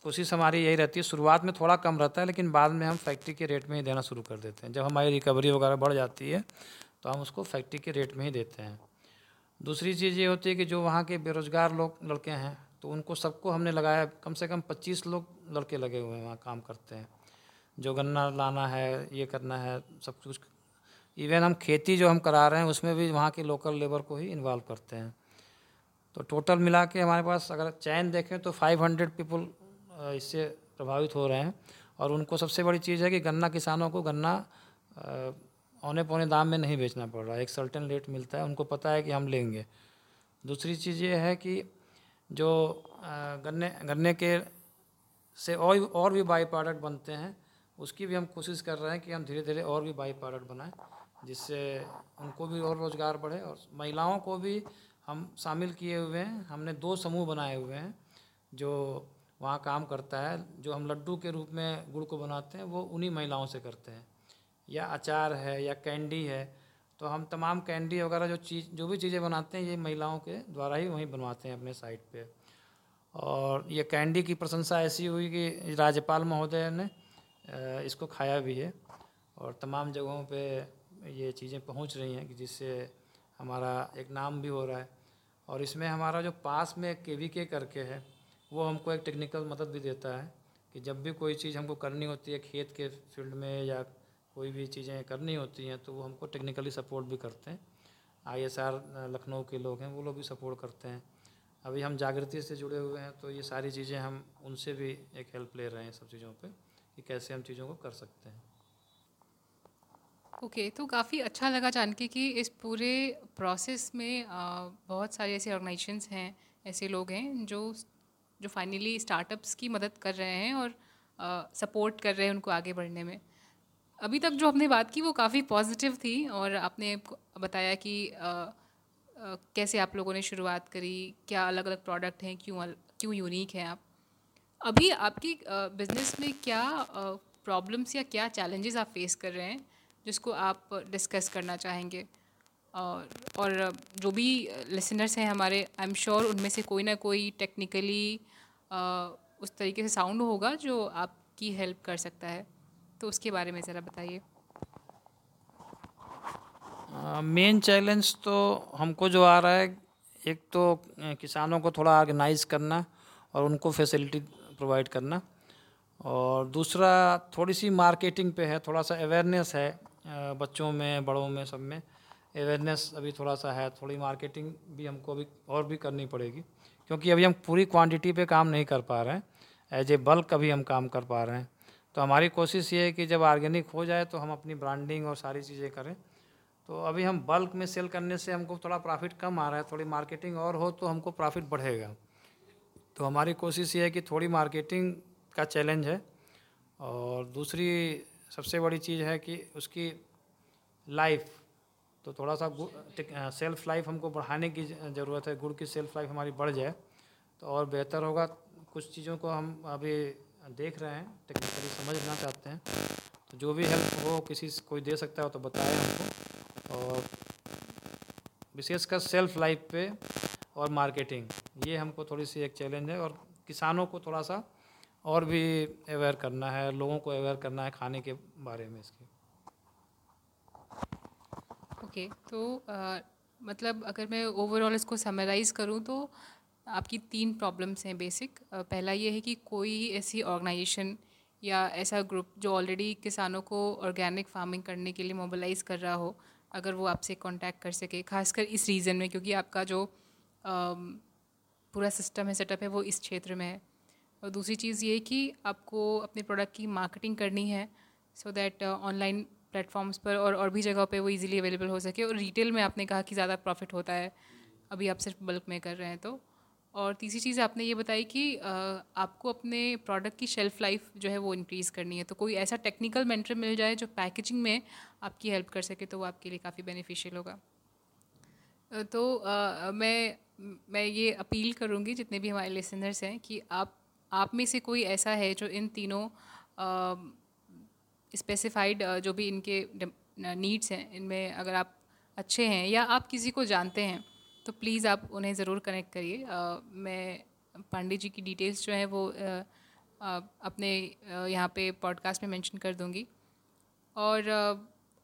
कोशिश 0.03 0.33
हमारी 0.33 0.65
यही 0.65 0.75
रहती 0.75 0.99
है, 0.99 1.03
शुरुआत 1.03 1.43
में 1.43 1.53
थोड़ा 1.61 1.75
कम 1.75 1.99
रहता 1.99 2.21
है, 2.21 2.27
लेकिन 2.27 2.51
बाद 2.51 2.71
में 2.71 2.87
हम 2.87 2.95
फैक्ट्री 2.95 3.33
के 3.33 3.45
रेट 3.45 3.69
में 3.69 3.77
ही 3.77 3.83
देना 3.83 4.01
शुरू 4.01 4.21
कर 4.21 4.37
देते 4.37 4.67
हैं। 4.67 4.73
जब 4.73 4.83
हमारी 4.83 5.09
रिकवरी 5.09 5.51
वगैरह 5.51 5.75
बढ़ 5.75 5.93
जाती 5.93 6.31
है 6.31 6.43
तो 7.03 7.09
हम 7.09 7.21
उसको 7.21 7.43
फैक्ट्री 7.43 7.79
के 7.79 7.91
रेट 7.91 8.15
में 8.17 8.25
ही 8.25 8.31
देते 8.31 8.63
हैं। 8.63 8.79
दूसरी 9.61 9.93
चीज़ 9.95 10.19
ये 10.19 10.25
होती 10.25 10.49
है 10.49 10.55
कि 10.55 10.65
जो 10.65 10.81
वहाँ 10.81 11.03
के 11.03 11.17
बेरोज़गार 11.17 11.73
लोग, 11.75 11.97
लड़के 12.03 12.31
हैं 12.33 12.57
तो 12.81 12.89
उनको 12.89 13.15
सबको 13.15 13.51
हमने 13.51 13.71
लगाया, 13.71 14.05
कम 14.23 14.33
से 14.33 14.47
कम 14.47 14.61
पच्चीस 14.69 15.05
लोग 15.07 15.25
लड़के 15.51 15.77
लगे 15.77 15.99
हुए 15.99 16.17
हैं 16.17 16.23
वहाँ 16.23 16.37
काम 16.45 16.59
करते 16.59 16.95
हैं। 16.95 17.07
जो 17.77 17.93
गन्ना 17.93 18.29
लाना 18.29 18.67
है, 18.67 19.07
ये 19.13 19.25
करना 19.25 19.57
है, 19.57 19.79
सब 20.01 20.13
कुछ। 20.19 20.39
इवन 21.17 21.43
हम 21.43 21.53
खेती 21.53 21.97
जो 21.97 22.09
हम 22.09 22.19
करा 22.19 22.47
रहे 22.47 22.59
हैं, 22.59 22.67
उसमें 22.67 22.95
भी 22.95 23.09
वहाँ 23.11 23.29
के 23.31 23.43
लोकल 23.43 23.75
लेबर 23.75 24.01
को 24.01 24.15
ही 24.17 24.27
इन्वॉल्व 24.27 24.63
करते 24.67 24.95
हैं। 24.95 25.13
तो 26.15 26.21
टोटल 26.21 26.59
मिला 26.59 26.83
के 26.85 27.01
हमारे 27.01 27.23
पास 27.23 27.47
अगर 27.51 27.69
चैन 27.71 28.11
देखें 28.11 28.39
तो 28.39 28.51
500 28.53 29.09
पीपल 29.17 29.47
इससे 30.15 30.45
प्रभावित 30.77 31.15
हो 31.15 31.27
रहे 31.27 31.39
हैं। 31.39 31.53
और 31.99 32.11
उनको 32.11 32.37
सबसे 32.37 32.63
बड़ी 32.63 32.79
चीज़ 32.79 33.03
है 33.03 33.09
कि 33.09 33.19
गन्ना 33.19 33.49
किसानों 33.49 33.89
को 33.89 34.01
गन्ना 34.01 34.33
औने 35.83 36.03
पौने 36.03 36.25
दाम 36.25 36.47
में 36.47 36.57
नहीं 36.57 36.77
बेचना 36.77 37.05
पड़ 37.07 37.25
रहा 37.25 37.35
है। 37.35 37.41
एक 37.41 37.49
सर्टेन 37.49 37.87
रेट 37.89 38.09
मिलता 38.09 38.37
है, 38.37 38.43
उनको 38.43 38.63
पता 38.63 38.91
है 38.91 39.03
कि 39.03 39.11
हम 39.11 39.27
लेंगे। 39.27 39.65
दूसरी 40.43 40.75
चीज़ 40.75 41.03
ये 41.03 41.15
है 41.15 41.35
कि 41.35 41.61
जो 42.29 42.49
गन्ने 43.45 43.69
गन्ने 43.85 44.13
के 44.13 44.39
से 45.39 45.55
और 45.55 45.79
और 45.95 46.13
भी 46.13 46.23
बाई 46.23 46.45
प्रोडक्ट 46.45 46.81
बनते 46.81 47.11
हैं, 47.11 47.35
उसकी 47.77 48.05
भी 48.07 48.15
हम 48.15 48.25
कोशिश 48.25 48.61
कर 48.61 48.77
रहे 48.77 48.91
हैं 48.91 48.99
कि 49.01 49.11
हम 49.11 49.25
धीरे 49.25 49.41
धीरे 49.41 49.61
और 49.63 49.83
भी 49.83 49.93
बाई 49.93 50.13
प्रोडक्ट 50.13 50.47
बनाएँ, 50.47 50.71
जिससे 51.25 51.59
उनको 52.21 52.47
भी 52.47 52.59
और 52.59 52.77
रोज़गार 52.77 53.17
बढ़े 53.17 53.39
और 53.39 53.57
महिलाओं 53.73 54.17
को 54.19 54.37
भी 54.37 54.61
हम 55.07 55.29
शामिल 55.37 55.73
किए 55.73 55.97
हुए 55.97 56.19
हैं। 56.19 56.45
हमने 56.45 56.73
दो 56.75 56.95
समूह 56.95 57.25
बनाए 57.27 57.55
हुए 57.55 57.75
हैं, 57.75 57.93
जो 58.51 58.71
वहाँ 59.41 59.61
काम 59.65 59.85
करता 59.85 60.19
है, 60.21 60.45
जो 60.61 60.73
हम 60.73 60.87
लड्डू 60.87 61.17
के 61.17 61.31
रूप 61.31 61.49
में 61.51 61.91
गुड़ 61.93 62.03
को 62.03 62.17
बनाते 62.17 62.57
हैं, 62.57 62.65
वो 62.65 62.81
उन्हीं 62.83 63.09
महिलाओं 63.11 63.45
से 63.45 63.59
करते 63.59 63.91
हैं। 63.91 64.05
या 64.71 64.85
अचार 64.87 65.33
है 65.35 65.63
या 65.63 65.73
कैंडी 65.75 66.23
है 66.25 66.43
तो 66.99 67.07
हम 67.07 67.23
तमाम 67.31 67.59
कैंडी 67.61 68.01
वगैरह 68.01 68.27
जो 68.27 68.35
चीज़, 68.37 68.65
जो 68.67 68.87
भी 68.87 68.97
चीज़ें 68.97 69.21
बनाते 69.21 69.57
हैं, 69.57 69.65
ये 69.65 69.77
महिलाओं 69.77 70.17
के 70.19 70.37
द्वारा 70.53 70.75
ही 70.75 70.87
वहीं 70.87 71.05
बनवाते 71.11 71.49
हैं 71.49 71.55
अपने 71.55 71.73
साइट 71.73 72.01
पे। 72.11 72.25
और 73.15 73.65
ये 73.69 73.83
कैंडी 73.83 74.21
की 74.23 74.33
प्रशंसा 74.33 74.81
ऐसी 74.81 75.05
हुई 75.05 75.29
कि 75.29 75.75
राज्यपाल 75.75 76.23
महोदय 76.25 76.69
ने 76.71 76.89
इसको 77.85 78.05
खाया 78.07 78.39
भी 78.39 78.55
है 78.55 78.73
और 79.37 79.57
तमाम 79.61 79.91
जगहों 79.91 80.23
पे 80.25 80.41
ये 81.11 81.31
चीज़ें 81.31 81.59
पहुँच 81.61 81.97
रही 81.97 82.13
हैं 82.15 82.27
कि 82.27 82.33
जिससे 82.33 82.69
हमारा 83.39 83.71
एक 83.97 84.11
नाम 84.11 84.41
भी 84.41 84.47
हो 84.47 84.65
रहा 84.65 84.77
है। 84.77 84.89
और 85.47 85.61
इसमें 85.61 85.87
हमारा 85.87 86.21
जो 86.21 86.31
पास 86.43 86.75
में 86.77 86.95
के 87.03 87.15
वी 87.15 87.27
के 87.29 87.45
करके 87.45 87.79
है, 87.81 88.03
वो 88.51 88.63
हमको 88.63 88.91
एक 88.93 89.01
टेक्निकल 89.05 89.45
मदद 89.47 89.71
भी 89.73 89.79
देता 89.79 90.15
है 90.17 90.33
कि 90.75 90.81
जब 90.81 91.01
भी 91.03 91.13
कोई 91.13 91.35
चीज़ 91.35 91.57
हमको 91.57 91.75
करनी 91.77 92.05
होती 92.05 92.31
है 92.31 92.39
खेत 92.41 92.73
के 92.77 92.87
फ़ील्ड 93.15 93.33
में 93.35 93.63
या 93.63 93.83
कोई 94.35 94.51
भी 94.51 94.65
चीज़ें 94.69 95.03
करनी 95.03 95.35
होती 95.35 95.65
हैं 95.65 95.77
तो 95.79 95.93
वो 95.93 96.03
हमको 96.03 96.25
टेक्निकली 96.27 96.71
सपोर्ट 96.71 97.05
भी 97.07 97.17
करते 97.17 97.51
हैं। 97.51 97.59
आई 98.25 98.41
एस 98.43 98.59
आर 98.59 98.73
लखनऊ 99.11 99.43
के 99.43 99.57
लोग 99.59 99.81
हैं 99.81 99.87
वो 99.89 100.01
लोग 100.01 100.15
भी 100.15 100.23
सपोर्ट 100.23 100.59
करते 100.59 100.87
हैं। 100.87 101.01
अभी 101.65 101.81
हम 101.81 101.97
जागृति 101.97 102.41
से 102.41 102.55
जुड़े 102.55 102.77
हुए 102.77 102.99
हैं 102.99 103.11
तो 103.19 103.29
ये 103.31 103.41
सारी 103.43 103.71
चीज़ें 103.71 103.97
हम 103.97 104.23
उनसे 104.45 104.73
भी 104.73 104.89
एक 105.15 105.27
हेल्प 105.33 105.55
ले 105.55 105.67
रहे 105.67 105.83
हैं 105.83 105.91
सब 105.91 106.09
चीज़ों 106.09 106.31
पे 106.33 106.47
कि 106.95 107.01
कैसे 107.01 107.33
हम 107.33 107.41
चीज़ों 107.41 107.67
को 107.67 107.75
कर 107.75 107.91
सकते 107.93 108.29
हैं। 108.29 108.43
ओके 110.33 110.61
okay, 110.61 110.77
तो 110.77 110.85
काफ़ी 110.85 111.19
अच्छा 111.21 111.49
लगा 111.49 111.69
जान 111.69 111.93
के 111.93 112.07
कि 112.07 112.27
इस 112.41 112.49
पूरे 112.61 113.21
प्रोसेस 113.37 113.91
में 113.95 114.25
बहुत 114.27 115.13
सारे 115.13 115.35
ऐसे 115.35 115.51
ऑर्गेनाइजेशंस 115.53 116.07
हैं 116.11 116.35
ऐसे 116.65 116.87
लोग 116.87 117.11
हैं 117.11 117.45
जो 117.45 117.59
जो 118.39 118.49
फाइनली 118.49 118.97
स्टार्टअप्स 118.99 119.53
की 119.55 119.69
मदद 119.69 119.97
कर 120.01 120.15
रहे 120.15 120.35
हैं 120.35 120.53
और 120.53 120.73
सपोर्ट 121.55 122.01
कर 122.01 122.15
रहे 122.15 122.27
हैं 122.27 122.33
उनको 122.33 122.51
आगे 122.51 122.73
बढ़ने 122.73 123.03
में। 123.03 123.19
अभी 124.01 124.19
तक 124.19 124.29
जो 124.31 124.47
हमने 124.49 124.67
बात 124.67 124.91
की 124.91 125.01
वो 125.01 125.11
काफ़ी 125.13 125.41
पॉजिटिव 125.41 125.95
थी 125.95 126.27
और 126.27 126.55
आपने 126.55 126.95
बताया 127.39 127.73
कि 127.75 127.93
आ, 128.09 128.27
आ, 128.27 128.51
कैसे 129.55 129.79
आप 129.79 129.95
लोगों 129.95 130.13
ने 130.13 130.21
शुरुआत 130.21 130.69
करी 130.69 130.93
क्या 131.27 131.47
अलग 131.47 131.65
अलग 131.65 131.83
प्रोडक्ट 131.85 132.23
हैं 132.23 132.35
क्यों 132.37 132.65
क्यों 132.99 133.13
यूनिक 133.13 133.53
हैं 133.55 133.65
आप? 133.65 133.79
अभी 134.61 134.89
आपकी 134.89 135.33
बिज़नेस 135.77 136.15
में 136.19 136.31
क्या 136.43 136.63
प्रॉब्लम्स 137.45 137.95
या 137.95 138.03
क्या 138.03 138.27
चैलेंजेस 138.29 138.75
आप 138.77 138.87
फेस 138.93 139.15
कर 139.15 139.31
रहे 139.33 139.45
हैं 139.45 139.59
जिसको 140.05 140.31
आप 140.47 140.69
डिस्कस 140.91 141.29
करना 141.29 141.55
चाहेंगे? 141.57 142.05
और 142.73 143.09
और 143.39 143.73
जो 143.99 144.11
भी 144.11 144.27
लिसनर्स 144.69 145.17
हैं 145.17 145.27
हमारे 145.27 145.61
आई 145.79 145.87
एम 145.87 145.93
श्योर 145.95 146.25
उनमें 146.25 146.49
से 146.49 146.61
कोई 146.61 146.83
ना 146.83 146.95
कोई 146.95 147.29
टेक्निकली 147.39 148.19
उस 149.41 149.55
तरीके 149.57 149.81
से 149.81 149.89
साउंड 149.89 150.21
होगा 150.21 150.53
जो 150.55 150.85
आपकी 151.03 151.51
हेल्प 151.53 151.81
कर 151.85 151.97
सकता 151.97 152.27
है। 152.27 152.45
तो 153.01 153.07
उसके 153.07 153.31
बारे 153.31 153.51
में 153.51 153.61
ज़रा 153.61 153.81
बताइए। 153.81 154.21
मेन 157.25 157.59
चैलेंज 157.59 158.15
तो 158.23 158.33
हमको 158.77 159.09
जो 159.09 159.23
आ 159.23 159.37
रहा 159.39 159.51
है, 159.51 159.77
एक 160.21 160.41
तो 160.53 160.81
किसानों 161.21 161.59
को 161.59 161.71
थोड़ा 161.71 161.91
ऑर्गेनाइज 161.99 162.43
करना 162.45 162.83
और 163.33 163.43
उनको 163.43 163.71
फैसिलिटी 163.71 164.19
प्रोवाइड 164.57 164.87
करना। 164.87 165.21
और 166.01 166.47
दूसरा, 166.49 167.17
थोड़ी 167.37 167.53
सी 167.53 167.69
मार्केटिंग 167.69 168.31
पे 168.33 168.45
है, 168.45 168.59
थोड़ा 168.59 168.81
सा 168.81 168.95
अवेयरनेस 168.95 169.55
है 169.55 169.79
बच्चों 170.37 170.71
में, 170.71 171.05
बड़ों 171.05 171.27
में, 171.29 171.45
सब 171.45 171.59
में। 171.59 171.77
अवेयरनेस 171.77 172.91
अभी 172.97 173.11
थोड़ा 173.11 173.35
सा 173.35 173.51
है, 173.51 173.69
थोड़ी 173.71 173.97
मार्केटिंग 173.97 174.51
भी 174.77 174.85
हमको 174.85 175.11
अभी 175.11 175.25
और 175.49 175.63
भी 175.65 175.77
करनी 175.77 176.05
पड़ेगी, 176.05 176.41
क्योंकि 176.89 177.11
अभी 177.11 177.23
हम 177.23 177.33
पूरी 177.45 177.65
क्वांटिटी 177.67 178.11
पे 178.13 178.25
काम 178.25 178.47
नहीं 178.47 178.65
कर 178.65 178.81
पा 178.83 179.01
रहे 179.01 179.15
हैं। 179.15 179.23
एज 179.71 179.91
ए 179.91 179.97
बल्क 179.99 180.33
अभी 180.33 180.49
हम 180.49 180.63
काम 180.63 180.87
कर 180.87 181.01
पा 181.05 181.23
रहे 181.23 181.37
हैं। 181.37 181.49
तो 181.95 182.01
हमारी 182.01 182.29
कोशिश 182.29 182.71
ये 182.73 182.83
है 182.83 182.91
कि 182.91 183.05
जब 183.05 183.21
ऑर्गेनिक 183.23 183.69
हो 183.69 183.85
जाए 183.85 184.05
तो 184.05 184.17
हम 184.17 184.31
अपनी 184.31 184.55
ब्रांडिंग 184.55 185.05
और 185.07 185.15
सारी 185.17 185.41
चीज़ें 185.43 185.69
करें। 185.71 185.93
तो 186.69 186.83
अभी 186.83 187.03
हम 187.03 187.19
बल्क 187.25 187.55
में 187.55 187.65
सेल 187.65 187.87
करने 187.87 188.17
से 188.17 188.31
हमको 188.31 188.57
थोड़ा 188.57 188.77
प्रॉफिट 188.79 189.13
कम 189.19 189.39
आ 189.39 189.47
रहा 189.49 189.57
है, 189.57 189.65
थोड़ी 189.71 189.85
मार्केटिंग 189.85 190.37
और 190.37 190.55
हो 190.55 190.69
तो 190.71 190.87
हमको 190.87 191.11
प्रॉफिट 191.11 191.49
बढ़ेगा। 191.49 191.95
तो 192.97 193.05
हमारी 193.05 193.33
कोशिश 193.35 193.75
ये 193.75 193.83
है 193.83 193.91
कि 193.91 194.01
थोड़ी 194.01 194.27
मार्केटिंग 194.29 194.93
का 195.33 195.43
चैलेंज 195.45 195.85
है 195.87 196.01
और 196.79 197.25
दूसरी 197.29 197.67
सबसे 198.31 198.59
बड़ी 198.59 198.77
चीज़ 198.79 199.01
है 199.03 199.17
कि 199.19 199.37
उसकी 199.55 199.91
लाइफ 200.87 201.29
तो 202.05 202.13
थोड़ा 202.13 202.35
सा 202.35 202.49
सेल्फ 203.31 203.67
लाइफ 203.67 203.87
हमको 203.87 204.09
बढ़ाने 204.09 204.49
की 204.49 204.65
ज़रूरत 204.65 205.27
है, 205.27 205.35
गुड़ 205.35 205.53
की 205.53 205.65
सेल्फ 205.65 205.97
लाइफ 205.97 206.09
हमारी 206.09 206.31
बढ़ 206.33 206.51
जाए 206.51 206.73
तो 207.41 207.47
और 207.47 207.65
बेहतर 207.67 208.03
होगा। 208.03 208.25
कुछ 208.73 208.93
चीज़ों 208.95 209.17
को 209.17 209.29
हम 209.29 209.61
अभी 209.67 209.93
देख 210.57 210.79
रहे 210.81 210.91
हैं 210.91 211.05
टेक्निकली 211.27 211.69
समझना 211.69 212.15
चाहते 212.15 212.49
हैं। 212.49 212.61
तो 213.31 213.37
जो 213.37 213.53
भी 213.53 213.65
हेल्प 213.65 213.93
हो 214.05 214.19
किसी 214.27 214.49
कोई 214.69 214.81
दे 214.81 214.95
सकता 214.97 215.23
है 215.23 215.29
तो 215.29 215.39
बताए 215.39 215.73
हमको। 215.75 216.77
और 216.77 217.03
विशेषकर 218.55 218.99
सेल्फ 218.99 219.37
लाइफ 219.37 219.67
पे 219.71 219.91
और 220.57 220.69
मार्केटिंग 220.69 221.27
ये 221.67 221.77
हमको 221.77 222.05
थोड़ी 222.05 222.25
सी 222.25 222.41
एक 222.41 222.53
चैलेंज 222.53 222.89
है। 222.89 222.99
और 222.99 223.17
किसानों 223.47 223.85
को 223.85 223.99
थोड़ा 223.99 224.21
सा 224.21 224.43
और 225.05 225.25
भी 225.25 225.41
अवेयर 225.65 226.15
करना 226.15 226.49
है 226.51 226.71
लोगों 226.71 226.97
को 226.99 227.09
अवेयर 227.09 227.35
करना 227.35 227.63
है 227.63 227.71
खाने 227.71 228.01
के 228.01 228.13
बारे 228.39 228.67
में 228.67 228.79
इसके। 228.79 229.05
ओके 231.83 232.07
okay, 232.07 232.17
तो 232.29 232.63
आ, 232.69 232.99
मतलब 233.41 233.83
अगर 233.83 234.07
मैं 234.07 234.25
ओवरऑल 234.25 234.73
इसको 234.75 234.97
समराइज़ 234.97 235.53
करूँ 235.53 235.79
तो 235.83 235.95
आपकी 236.67 236.97
तीन 237.11 237.33
प्रॉब्लम्स 237.33 237.85
हैं 237.85 237.97
बेसिक 237.97 238.39
पहला 238.53 238.91
ये 238.91 239.09
है 239.11 239.21
कि 239.21 239.35
कोई 239.45 239.87
ऐसी 239.89 240.21
ऑर्गेनाइजेशन 240.23 240.97
या 241.43 241.67
ऐसा 241.75 242.01
ग्रुप 242.03 242.33
जो 242.39 242.53
ऑलरेडी 242.53 242.93
किसानों 242.93 243.41
को 243.41 243.59
ऑर्गेनिक 243.83 244.27
फ़ार्मिंग 244.27 244.63
करने 244.63 244.91
के 244.91 245.03
लिए 245.03 245.13
मोबिलाइज़ 245.13 245.63
कर 245.63 245.79
रहा 245.79 245.93
हो, 245.93 246.15
अगर 246.51 246.73
वो 246.73 246.85
आपसे 246.85 247.15
कांटेक्ट 247.15 247.61
कर 247.61 247.71
सके, 247.71 248.01
खासकर 248.03 248.43
इस 248.43 248.67
रीज़न 248.67 248.95
में, 248.95 249.09
क्योंकि 249.09 249.33
आपका 249.33 249.63
जो 249.63 249.85
पूरा 250.45 251.89
सिस्टम 251.91 252.27
है 252.27 252.33
सेटअप 252.33 252.63
है, 252.63 252.67
वो 252.69 252.83
इस 252.83 252.99
क्षेत्र 252.99 253.35
में 253.35 253.45
है। 253.45 253.61
और 254.23 254.29
दूसरी 254.29 254.55
चीज़ 254.55 254.85
ये 254.85 254.99
कि 255.01 255.31
आपको 255.45 255.97
अपने 255.99 256.23
प्रोडक्ट 256.23 256.55
की 256.55 256.67
मार्केटिंग 256.69 257.15
करनी 257.17 257.49
है 257.49 257.67
सो 258.17 258.31
दैट 258.31 258.63
ऑनलाइन 258.63 259.21
प्लेटफॉर्म्स 259.53 259.97
पर 259.97 260.15
और 260.15 260.35
और 260.35 260.49
भी 260.49 260.61
जगहों 260.61 260.85
पे 260.85 260.99
वो 260.99 261.09
इजीली 261.09 261.39
अवेलेबल 261.39 261.67
हो 261.67 261.79
सके। 261.81 262.03
और 262.03 262.15
रिटेल 262.17 262.51
में 262.51 262.61
आपने 262.63 262.85
कहा 262.85 263.01
कि 263.01 263.15
ज़्यादा 263.15 263.35
प्रॉफिट 263.37 263.73
होता 263.73 263.93
है, 263.93 264.11
अभी 264.71 264.87
आप 264.87 264.97
सिर्फ़ 264.99 265.23
बल्क 265.23 265.43
में 265.49 265.59
कर 265.61 265.75
रहे 265.75 265.87
हैं 265.89 265.97
तो 265.99 266.19
और 266.75 266.93
तीसरी 266.93 267.19
चीज़ 267.19 267.39
आपने 267.41 267.63
ये 267.63 267.75
बताई 267.75 268.03
कि 268.03 268.35
आपको 268.35 269.29
अपने 269.29 269.75
प्रोडक्ट 269.85 270.17
की 270.17 270.27
शेल्फ़ 270.27 270.61
लाइफ 270.61 270.89
जो 270.97 271.09
है 271.09 271.17
वो 271.17 271.33
इंक्रीज़ 271.33 271.71
करनी 271.71 271.97
है। 271.97 272.03
तो 272.03 272.15
कोई 272.15 272.33
ऐसा 272.35 272.55
टेक्निकल 272.57 273.05
मेंटर 273.05 273.35
मिल 273.35 273.55
जाए 273.55 273.75
जो 273.75 273.87
पैकेजिंग 273.87 274.41
में 274.41 274.61
आपकी 275.03 275.29
हेल्प 275.29 275.49
कर 275.49 275.61
सके 275.61 275.85
तो 275.85 275.97
वो 275.97 276.05
आपके 276.05 276.29
लिए 276.29 276.37
काफ़ी 276.37 276.63
बेनिफिशियल 276.63 277.17
होगा। 277.17 277.37
तो 278.91 279.15
आ, 279.17 279.71
मैं 279.71 280.17
मैं 280.69 280.85
ये 280.85 281.11
अपील 281.13 281.51
करूँगी 281.53 281.93
जितने 281.93 282.19
भी 282.19 282.29
हमारे 282.29 282.49
लिसनर्स 282.49 283.03
हैं 283.03 283.19
कि 283.19 283.41
आप 283.51 283.77
आप 284.11 284.33
में 284.35 284.45
से 284.45 284.59
कोई 284.59 284.83
ऐसा 284.83 285.11
है 285.11 285.33
जो 285.33 285.47
इन 285.47 285.67
तीनों 285.67 286.07
स्पेसिफाइड 288.13 288.83
जो 289.03 289.13
भी 289.13 289.27
इनके 289.27 289.65
नीड्स 290.35 290.71
हैं 290.71 290.91
इनमें 290.93 291.33
अगर 291.33 291.53
आप 291.53 291.77
अच्छे 292.17 292.47
हैं 292.47 292.65
या 292.67 292.83
आप 292.95 293.07
किसी 293.07 293.31
को 293.31 293.45
जानते 293.45 293.81
हैं 293.81 294.03
तो 294.45 294.51
प्लीज़ 294.53 294.87
आप 294.87 295.07
उन्हें 295.11 295.33
ज़रूर 295.35 295.59
कनेक्ट 295.59 295.93
करिए। 295.93 296.25
मैं 296.83 297.23
पांडे 297.71 297.97
जी 297.97 298.09
की 298.09 298.21
डिटेल्स 298.21 298.65
जो 298.65 298.73
है 298.73 298.85
वो 298.87 299.07
आ, 300.01 300.19
अपने 300.43 300.69
यहाँ 301.29 301.47
पे 301.55 301.69
पॉडकास्ट 301.81 302.23
में 302.23 302.29
मेंशन 302.29 302.57
कर 302.57 302.73
दूँगी। 302.73 303.05
और 303.95 304.29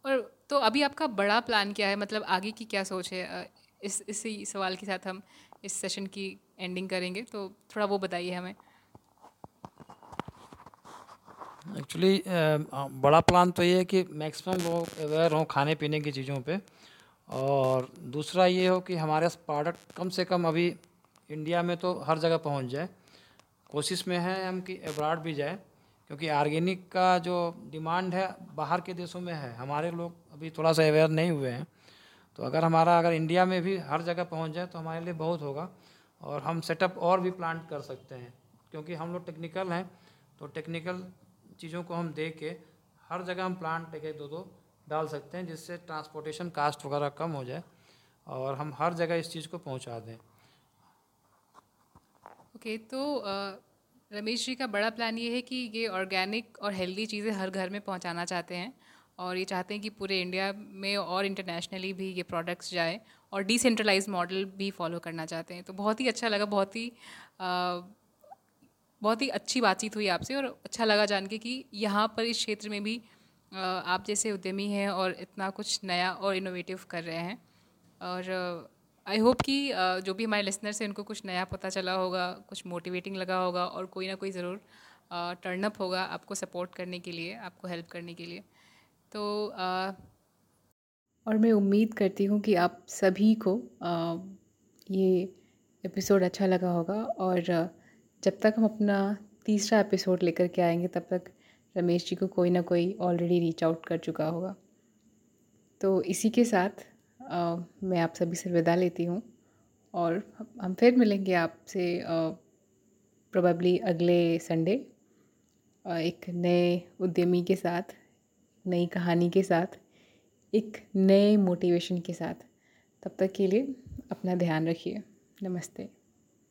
और 0.06 0.22
तो 0.50 0.58
अभी 0.60 0.82
आपका 0.82 1.08
बड़ा 1.16 1.40
प्लान 1.42 1.74
क्या 1.74 1.88
है? 1.88 1.96
मतलब 1.96 2.24
आगे 2.26 2.52
की 2.52 2.66
क्या 2.66 2.84
सोच 2.84 3.12
है? 3.14 3.52
इस 3.82 4.02
इसी 4.10 4.46
सवाल 4.46 4.76
के 4.76 4.86
साथ 4.86 5.08
हम 5.08 5.22
इस 5.64 5.74
सेशन 5.74 6.06
की 6.08 6.26
एंडिंग 6.60 6.90
करेंगे। 6.90 7.22
तो 7.24 7.48
थोड़ा 7.76 7.86
वो 7.86 7.98
बताइए 8.00 8.32
हमें। 8.34 8.56
एक्चुअली 11.78 12.22
बड़ा 12.26 13.20
प्लान 13.22 13.52
तो 13.52 13.64
ये 13.64 13.78
है 13.78 13.86
कि 13.86 14.04
मैक्सिमम 14.12 14.64
लोग 14.64 15.00
अवेयर 15.06 15.32
हों 15.34 15.44
खाने 15.46 15.76
पीने 15.76 16.00
की 16.02 16.12
चीज़ों 16.12 16.40
पे। 16.42 16.58
और 17.28 17.88
दूसरा 18.10 18.46
ये 18.46 18.68
हो 18.68 18.80
कि 18.80 18.96
हमारे 18.96 19.28
प्रोडक्ट 19.46 19.92
कम 19.96 20.10
से 20.10 20.26
कम 20.26 20.48
अभी 20.48 20.68
इंडिया 21.30 21.62
में 21.64 21.76
तो 21.78 21.94
हर 22.02 22.20
जगह 22.20 22.38
पहुँच 22.40 22.66
जाए। 22.66 22.90
कोशिश 23.70 24.08
में 24.08 24.18
है 24.18 24.48
हम 24.48 24.62
कि 24.62 24.76
अब्राड 24.88 25.20
भी 25.20 25.34
जाए, 25.34 25.58
क्योंकि 26.10 26.28
आर्गेनिक 26.30 26.88
का 26.92 27.18
जो 27.20 27.56
डिमांड 27.72 28.14
है 28.16 28.36
बाहर 28.56 28.82
के 28.82 28.94
देशों 28.94 29.22
में 29.22 29.34
है, 29.34 29.56
हमारे 29.56 29.92
लोग 29.92 30.14
अभी 30.34 30.50
थोड़ा 30.50 30.74
सा 30.74 30.88
अवेयर 30.88 31.10
नहीं 31.10 31.32
हुए 31.32 31.50
हैं। 31.50 31.66
तो 32.40 32.44
अगर 32.44 32.64
हमारा, 32.64 32.98
अगर 33.00 33.14
इंडिया 33.14 33.46
में 33.46 33.62
भी 33.62 33.78
हर 33.80 34.02
जगह 34.04 34.24
पहुँच 34.26 34.52
जाए 34.52 34.68
तो 34.68 34.80
हमारे 34.80 35.04
लिए 35.06 35.14
बहुत 35.16 35.42
होगा 35.42 35.70
और 36.22 36.42
हम 36.42 36.62
सेटअप 36.62 36.98
और 37.00 37.22
भी 37.22 37.32
प्लांट 37.32 37.68
कर 37.70 37.82
सकते 37.82 38.16
हैं, 38.16 38.34
क्योंकि 38.72 38.94
हम 38.94 39.14
लोग 39.14 39.26
टेक्निकल 39.26 39.72
हैं 39.72 39.90
तो 40.40 40.48
टेक्निकल 40.50 41.04
चीज़ों 41.60 41.84
को 41.84 41.94
हम 41.94 42.14
देख 42.14 42.38
के 42.40 42.56
हर 43.02 43.24
जगह 43.24 43.46
हम 43.46 43.54
प्लांट 43.56 43.96
एक 43.96 44.18
दो 44.18 44.28
दो 44.28 44.48
डाल 44.88 45.08
सकते 45.08 45.38
हैं 45.38 45.46
जिससे 45.48 45.78
ट्रांसपोर्टेशन 45.88 46.50
कास्ट 46.50 46.86
वगैरह 46.86 47.10
कम 47.18 47.32
हो 47.32 47.44
जाए 47.44 47.64
और 48.28 48.56
हम 48.56 48.74
हर 48.80 48.94
जगह 48.94 49.16
इस 49.16 49.30
चीज़ 49.32 49.48
को 49.48 49.58
पहुँचा 49.60 50.00
दें। 50.00 50.16
ओके 52.56 52.78
okay, 52.78 52.90
तो 52.92 53.24
रमेश 54.12 54.46
जी 54.46 54.56
का 54.56 54.68
बड़ा 54.68 54.90
प्लान 54.90 55.18
ये 55.18 55.34
है 55.34 55.42
कि 55.42 55.56
ये 55.76 55.88
ऑर्गेनिक 55.90 56.58
और 56.62 56.74
हेल्दी 56.74 57.06
चीज़ें 57.06 57.32
हर 57.32 57.50
घर 57.50 57.70
में 57.70 57.80
पहुंचाना 57.82 58.26
चाहते 58.26 58.56
हैं 58.56 58.74
और 59.20 59.38
ये 59.38 59.44
चाहते 59.46 59.74
हैं 59.74 59.82
कि 59.84 59.90
पूरे 59.92 60.22
इंडिया 60.22 60.52
में 60.56 60.96
और 60.98 61.26
इंटरनेशनली 61.26 61.92
भी 61.94 62.10
ये 62.14 62.24
प्रोडक्ट्स 62.24 62.72
जाए 62.72 63.00
और 63.34 63.44
डिसेंट्रलाइज 63.44 64.08
मॉडल 64.10 64.46
भी 64.58 64.70
फॉलो 64.72 65.00
करना 65.00 65.26
चाहते 65.26 65.54
हैं। 65.54 65.64
तो 65.64 65.74
बहुत 65.74 66.00
ही 66.00 66.08
अच्छा 66.08 66.28
लगा 66.28 66.46
बहुत 66.46 66.76
ही 66.76 66.92
आ, 67.42 67.80
बहुत 69.02 69.22
ही 69.22 69.28
अच्छी 69.30 69.62
बातचीत 69.62 69.96
हुई 69.96 70.08
आपसे 70.08 70.36
और 70.36 70.46
अच्छा 70.66 70.86
लगा 70.86 71.06
जान 71.06 71.28
के 71.28 71.38
कि 71.38 71.64
यहाँ 71.74 72.08
पर 72.18 72.24
इस 72.24 72.38
क्षेत्र 72.38 72.70
में 72.70 72.84
भी 72.84 73.02
आप 73.52 74.04
जैसे 74.08 74.32
उद्यमी 74.32 74.68
हैं 74.72 74.90
और 74.90 75.12
इतना 75.22 75.50
कुछ 75.50 75.80
नया 75.84 76.12
और 76.12 76.36
इनोवेटिव 76.36 76.80
कर 76.90 77.04
रहे 77.04 77.18
हैं, 77.18 77.38
और 78.02 78.70
आई 79.06 79.18
होप 79.18 79.42
कि 79.42 79.72
जो 80.06 80.14
भी 80.14 80.24
हमारे 80.24 80.44
लिसनर्स 80.44 80.82
हैं, 80.82 80.88
उनको 80.88 81.04
कुछ 81.04 81.26
नया 81.26 81.44
पता 81.46 81.70
चला 81.70 81.94
होगा, 81.94 82.32
कुछ 82.50 82.66
मोटिवेटिंग 82.68 83.16
लगा 83.16 83.38
होगा, 83.38 83.66
और 83.66 83.86
कोई 83.88 84.08
ना 84.08 84.16
कोई 84.16 84.32
ज़रूर 84.32 84.62
टर्न 85.44 85.64
अप 85.64 85.80
होगा 85.80 86.04
आपको 86.04 86.36
सपोर्ट 86.36 86.76
करने 86.76 87.00
के 87.00 87.12
लिए, 87.12 87.34
आपको 87.36 87.68
हेल्प 87.68 87.88
करने 87.92 88.14
के 88.14 88.26
लिए। 88.26 88.44
तो 89.12 89.24
और 91.26 91.38
मैं 91.38 91.52
उम्मीद 91.52 91.94
करती 91.94 92.26
हूँ 92.26 92.40
कि 92.42 92.56
आप 92.58 92.86
सभी 92.90 93.34
को 93.48 93.56
ये 94.92 95.08
एपिसोड 95.84 96.24
अच्छा 96.24 96.46
लगा 96.46 96.70
होगा, 96.72 96.94
और 96.94 97.42
जब 98.24 98.40
तक 98.42 98.54
हम 98.58 98.64
अपना 98.66 99.18
तीसरा 99.46 99.80
एपिसोड 99.80 100.24
लेकर 100.24 100.48
के 100.48 100.62
आएँगे, 100.62 100.88
तब 100.88 101.08
तक 101.12 101.32
रमेश 101.78 102.10
जी 102.10 102.16
को 102.16 102.28
कोई 102.28 102.50
ना 102.50 102.62
कोई 102.62 102.94
ऑलरेडी 103.02 103.40
रीच 103.40 103.64
आउट 103.64 103.86
कर 103.86 103.98
चुका 103.98 104.28
होगा। 104.28 104.56
तो 105.82 106.02
इसी 106.02 106.30
के 106.30 106.46
साथ 106.46 106.86
आ, 107.22 107.56
मैं 107.84 108.00
आप 108.00 108.14
सभी 108.14 108.36
से 108.36 108.50
विदा 108.52 108.76
लेती 108.76 109.04
हूँ 109.04 109.22
और 109.94 110.22
हम 110.62 110.74
फिर 110.74 110.96
मिलेंगे 110.96 111.34
आपसे 111.34 112.04
प्रोबेबली 113.34 113.78
अगले 113.78 114.40
संडे 114.40 114.76
एक 115.86 116.30
नए 116.30 116.82
उद्यमी 117.00 117.44
के 117.44 117.56
साथ 117.56 117.96
नई 118.66 118.86
कहानी 118.86 119.30
के 119.30 119.44
साथ 119.44 119.78
एक 120.54 120.78
नए 120.96 121.36
मोटिवेशन 121.38 122.00
के 122.00 122.14
साथ। 122.14 122.46
तब 123.04 123.16
तक 123.20 123.32
के 123.32 123.48
लिए 123.48 123.76
अपना 124.12 124.36
ध्यान 124.36 124.68
रखिए। 124.68 125.04
नमस्ते। 125.44 125.97